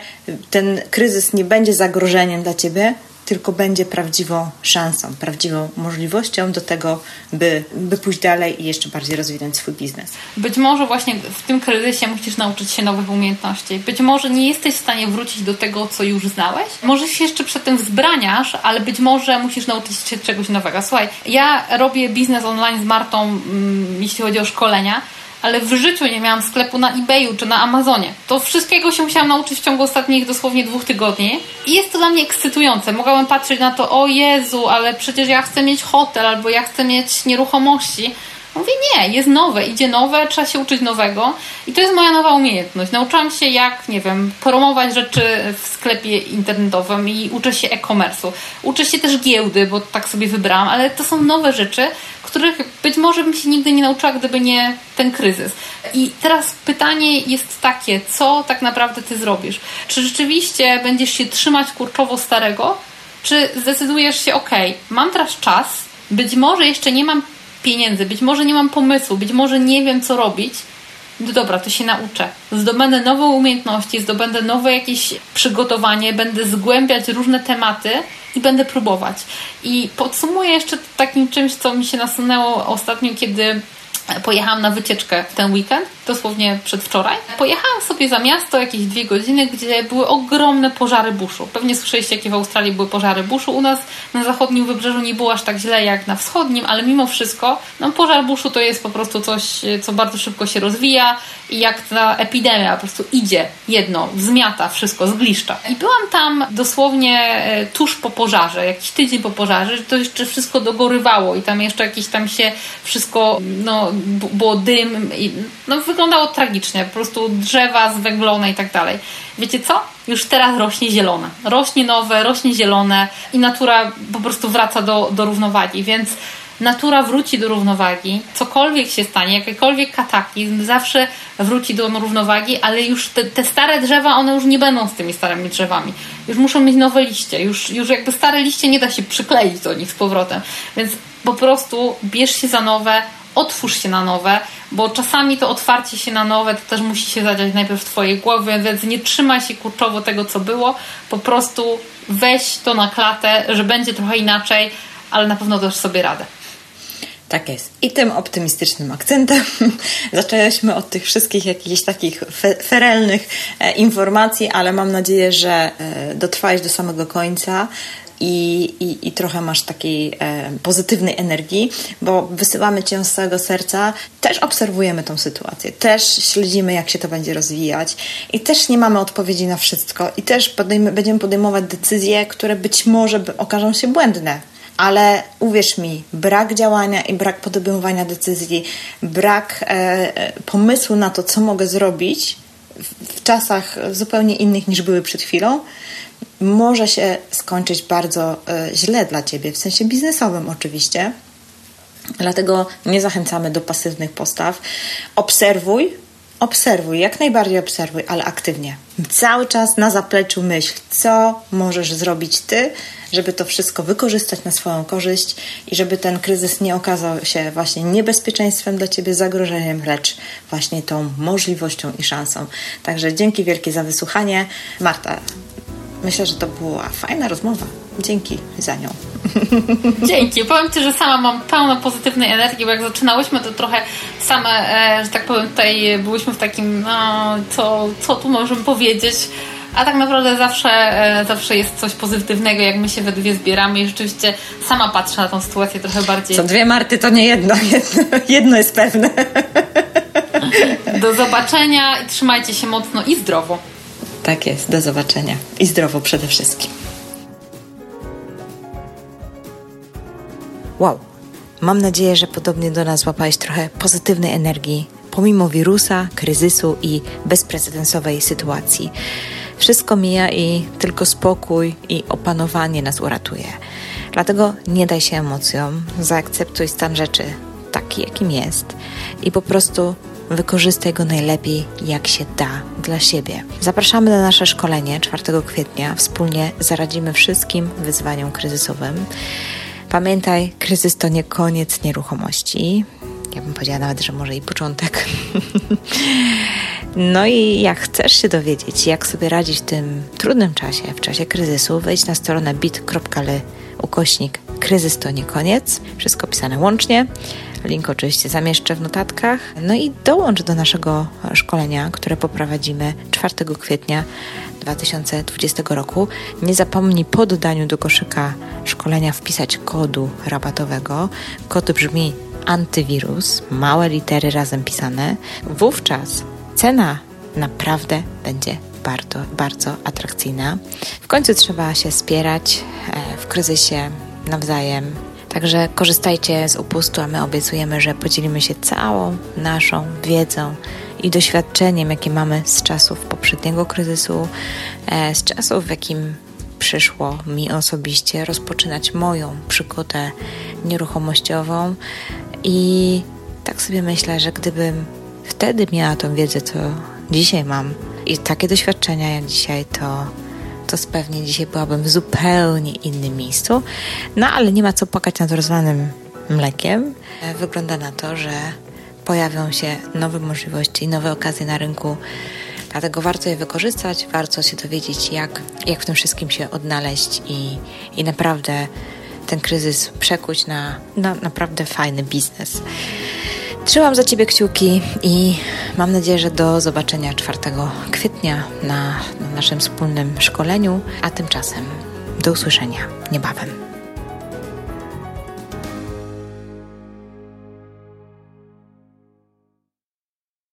[0.50, 2.94] ten kryzys nie będzie zagrożeniem dla ciebie,
[3.26, 7.02] tylko będzie prawdziwą szansą, prawdziwą możliwością do tego,
[7.34, 10.12] by, by pójść dalej i jeszcze bardziej rozwinąć swój biznes.
[10.38, 13.80] Być może właśnie w tym kryzysie musisz nauczyć się nowych umiejętności.
[13.80, 16.68] Być może nie jesteś w stanie wrócić do tego, co już znałeś.
[16.84, 20.82] Może się jeszcze przed tym wzbraniasz, ale być może musisz nauczyć się czegoś nowego.
[20.82, 25.02] Słuchaj, ja robię biznes online z Martą, mm, jeśli chodzi o szkolenia
[25.44, 28.14] ale w życiu nie miałam sklepu na eBayu czy na Amazonie.
[28.28, 32.10] To wszystkiego się musiałam nauczyć w ciągu ostatnich dosłownie dwóch tygodni i jest to dla
[32.10, 32.94] mnie ekscytujące.
[32.94, 36.84] Mogłabym patrzeć na to, o Jezu, ale przecież ja chcę mieć hotel albo ja chcę
[36.84, 38.16] mieć nieruchomości.
[38.56, 41.34] Mówię, nie, jest nowe, idzie nowe, trzeba się uczyć nowego
[41.68, 42.92] i to jest moja nowa umiejętność.
[42.92, 45.22] Nauczyłam się jak, nie wiem, promować rzeczy
[45.64, 48.32] w sklepie internetowym i uczę się e-commerce'u.
[48.64, 51.88] Uczę się też giełdy, bo tak sobie wybrałam, ale to są nowe rzeczy,
[52.24, 55.52] których być może bym się nigdy nie nauczyła, gdyby nie ten kryzys.
[55.94, 59.60] I teraz pytanie jest takie, co tak naprawdę ty zrobisz?
[59.88, 62.78] Czy rzeczywiście będziesz się trzymać kurczowo starego,
[63.24, 64.50] czy zdecydujesz się, ok,
[64.90, 65.68] mam teraz czas,
[66.12, 67.22] być może jeszcze nie mam
[67.64, 70.54] pieniędzy, być może nie mam pomysłu, być może nie wiem, co robić,
[71.20, 72.30] no dobra, to się nauczę.
[72.52, 77.90] Zdobędę nowe umiejętności, zdobędę nowe jakieś przygotowanie, będę zgłębiać różne tematy
[78.36, 79.18] i będę próbować.
[79.64, 83.62] I podsumuję jeszcze takim czymś, co mi się nasunęło ostatnio, kiedy
[84.24, 87.18] pojechałam na wycieczkę w ten weekend, dosłownie przedwczoraj.
[87.38, 91.48] Pojechałam sobie za miasto jakieś dwie godziny, gdzie były ogromne pożary buszu.
[91.54, 93.52] Pewnie słyszeliście, jakie w Australii były pożary buszu.
[93.52, 93.80] U nas
[94.14, 97.92] na zachodnim wybrzeżu nie było aż tak źle jak na wschodnim, ale mimo wszystko no,
[97.92, 99.44] pożar buszu to jest po prostu coś,
[99.82, 101.18] co bardzo szybko się rozwija
[101.50, 105.58] i jak ta epidemia po prostu idzie jedno, zmiata wszystko, zgliszcza.
[105.70, 110.62] I byłam tam dosłownie e, tuż po pożarze, jakiś tydzień po pożarze, to jeszcze wszystko
[110.62, 112.52] dogorywało i tam jeszcze jakieś tam się
[112.84, 113.92] wszystko, no,
[114.34, 115.32] było dym i
[115.68, 119.00] no, wyglądało tragicznie, po prostu drzewa zwęglone i tak dalej.
[119.38, 119.82] Wiecie co?
[120.08, 121.30] Już teraz rośnie zielone.
[121.44, 126.10] Rośnie nowe, rośnie zielone i natura po prostu wraca do, do równowagi, więc
[126.60, 131.08] natura wróci do równowagi, cokolwiek się stanie, jakikolwiek kataklizm zawsze
[131.40, 135.14] wróci do równowagi, ale już te, te, stare drzewa, one już nie będą z tymi
[135.14, 135.94] starymi drzewami.
[136.28, 137.44] Już muszą mieć nowe liście.
[137.44, 140.42] Już, już jakby stare liście nie da się przykleić do nich z powrotem.
[140.78, 140.92] Więc
[141.24, 143.04] po prostu bierz się za nowe,
[143.36, 144.40] otwórz się na nowe,
[144.72, 148.18] bo czasami to otwarcie się na nowe to też musi się zadziać najpierw w Twojej
[148.18, 150.76] głowie, więc nie trzymaj się kurczowo tego, co było,
[151.10, 151.80] po prostu
[152.10, 154.72] weź to na klatę, że będzie trochę inaczej,
[155.12, 156.26] ale na pewno dasz sobie radę.
[157.34, 157.72] Tak jest.
[157.82, 159.44] I tym optymistycznym akcentem
[160.14, 163.28] zaczęliśmy od tych wszystkich jakichś takich fe ferelnych
[163.60, 167.68] e, informacji, ale mam nadzieję, że e, dotrwałeś do samego końca.
[168.20, 173.94] I, i, i, trochę masz takiej e, pozytywnej energii, bo wysyłamy Cię z całego serca.
[174.22, 177.96] Też obserwujemy tą sytuację, też śledzimy, jak się to będzie rozwijać
[178.34, 182.86] i też nie mamy odpowiedzi na wszystko i też podejmy, będziemy podejmować decyzje, które być
[182.86, 184.42] może okażą się błędne
[184.78, 188.64] ale uwierz mi, brak działania i brak podejmowania decyzji,
[189.04, 192.38] brak e, pomysłu na to, co mogę zrobić
[192.76, 195.60] w, w czasach zupełnie innych niż były przed chwilą,
[196.44, 201.14] może się skończyć bardzo e, źle dla ciebie, w sensie biznesowym oczywiście.
[202.18, 204.62] Dlatego nie zachęcamy do pasywnych postaw.
[205.16, 205.94] Obserwuj,
[206.40, 208.78] obserwuj, jak najbardziej obserwuj, ale aktywnie.
[209.10, 212.72] Cały czas na zapleczu myśl, co możesz zrobić ty,
[213.14, 215.36] żeby to wszystko wykorzystać na swoją korzyść
[215.68, 220.18] i żeby ten kryzys nie okazał się właśnie niebezpieczeństwem dla ciebie, zagrożeniem, lecz
[220.50, 222.46] właśnie tą możliwością i szansą.
[222.84, 224.46] Także dzięki wielkie za wysłuchanie.
[224.80, 225.20] Marta,
[226.04, 227.66] myślę, że to była fajna rozmowa.
[228.00, 228.90] Dzięki za nią.
[230.10, 230.46] Dzięki.
[230.46, 233.78] Powiem Ci, że sama mam pełno pozytywnej energii, bo jak zaczynałyśmy, to trochę
[234.20, 239.16] same, e, że tak powiem, tutaj byłyśmy w takim, no, co, co tu możemy powiedzieć,
[239.76, 243.80] a tak naprawdę zawsze, e, zawsze jest coś pozytywnego, jak my się we dwie zbieramy
[243.80, 244.34] i rzeczywiście
[244.68, 246.38] sama patrzę na tą sytuację trochę bardziej.
[246.38, 249.10] Co dwie Marty to nie jedno, jedno, jedno jest pewne.
[251.02, 253.73] Do zobaczenia i trzymajcie się mocno i zdrowo.
[254.24, 256.72] Tak jest, do zobaczenia i zdrowo przede wszystkim.
[260.80, 261.00] Wow,
[261.62, 268.22] mam nadzieję, że podobnie do nas złapałeś trochę pozytywnej energii, pomimo wirusa, kryzysu i bezprecedensowej
[268.22, 268.92] sytuacji.
[269.58, 273.48] Wszystko mija i tylko spokój i opanowanie nas uratuje.
[274.12, 277.24] Dlatego nie daj się emocjom, zaakceptuj stan rzeczy
[277.72, 278.66] taki, jakim jest
[279.22, 279.96] i po prostu
[280.30, 283.44] wykorzystaj go najlepiej, jak się da dla siebie.
[283.62, 285.96] Zapraszamy na nasze szkolenie 4 kwietnia.
[285.96, 289.06] Wspólnie zaradzimy wszystkim wyzwaniom kryzysowym.
[289.90, 292.86] Pamiętaj, kryzys to nie koniec nieruchomości.
[293.36, 295.06] Ja bym powiedziała nawet, że może i początek.
[297.14, 301.26] no i jak chcesz się dowiedzieć, jak sobie radzić w tym trudnym czasie, w czasie
[301.26, 303.42] kryzysu, wejdź na stronę bit.ly
[303.82, 305.82] ukośnik kryzys to nie koniec.
[305.98, 307.06] Wszystko pisane łącznie.
[307.64, 309.40] Link oczywiście zamieszczę w notatkach.
[309.62, 314.04] No i dołącz do naszego szkolenia, które poprowadzimy 4 kwietnia
[314.62, 316.08] 2020 roku.
[316.42, 318.34] Nie zapomnij po dodaniu do koszyka
[318.64, 321.10] szkolenia wpisać kodu rabatowego.
[321.48, 322.14] Kod brzmi
[322.46, 325.16] antywirus, małe litery razem pisane.
[325.44, 326.24] Wówczas
[326.56, 327.00] cena
[327.36, 330.58] naprawdę będzie bardzo, bardzo atrakcyjna.
[331.02, 333.92] W końcu trzeba się wspierać e, w kryzysie
[334.28, 334.96] nawzajem.
[335.30, 340.56] Także korzystajcie z upustu, a my obiecujemy, że podzielimy się całą naszą wiedzą
[341.04, 344.28] i doświadczeniem, jakie mamy z czasów poprzedniego kryzysu,
[344.86, 346.16] e, z czasów, w jakim
[346.60, 350.12] przyszło mi osobiście rozpoczynać moją przygodę
[350.66, 351.76] nieruchomościową.
[352.44, 353.02] I
[353.44, 354.86] tak sobie myślę, że gdybym
[355.24, 356.54] wtedy miała tą wiedzę, co
[357.12, 357.74] dzisiaj mam,
[358.06, 360.06] i takie doświadczenia jak dzisiaj, to
[360.68, 363.62] to pewnie dzisiaj byłabym w zupełnie innym miejscu.
[364.16, 365.90] No ale nie ma co płakać nad rozlanym
[366.30, 366.96] mlekiem.
[367.22, 368.32] E, wygląda na to, że
[369.06, 371.98] pojawią się nowe możliwości, nowe okazje na rynku.
[372.72, 377.58] Dlatego warto je wykorzystać, warto się dowiedzieć, jak, jak w tym wszystkim się odnaleźć i,
[377.98, 378.68] i naprawdę
[379.28, 382.62] ten kryzys przekuć na, na naprawdę fajny biznes.
[383.66, 385.36] Trzymam za Ciebie kciuki i
[385.78, 387.40] mam nadzieję, że do zobaczenia 4
[387.92, 391.66] kwietnia na, na naszym wspólnym szkoleniu, a tymczasem
[392.24, 393.63] do usłyszenia niebawem.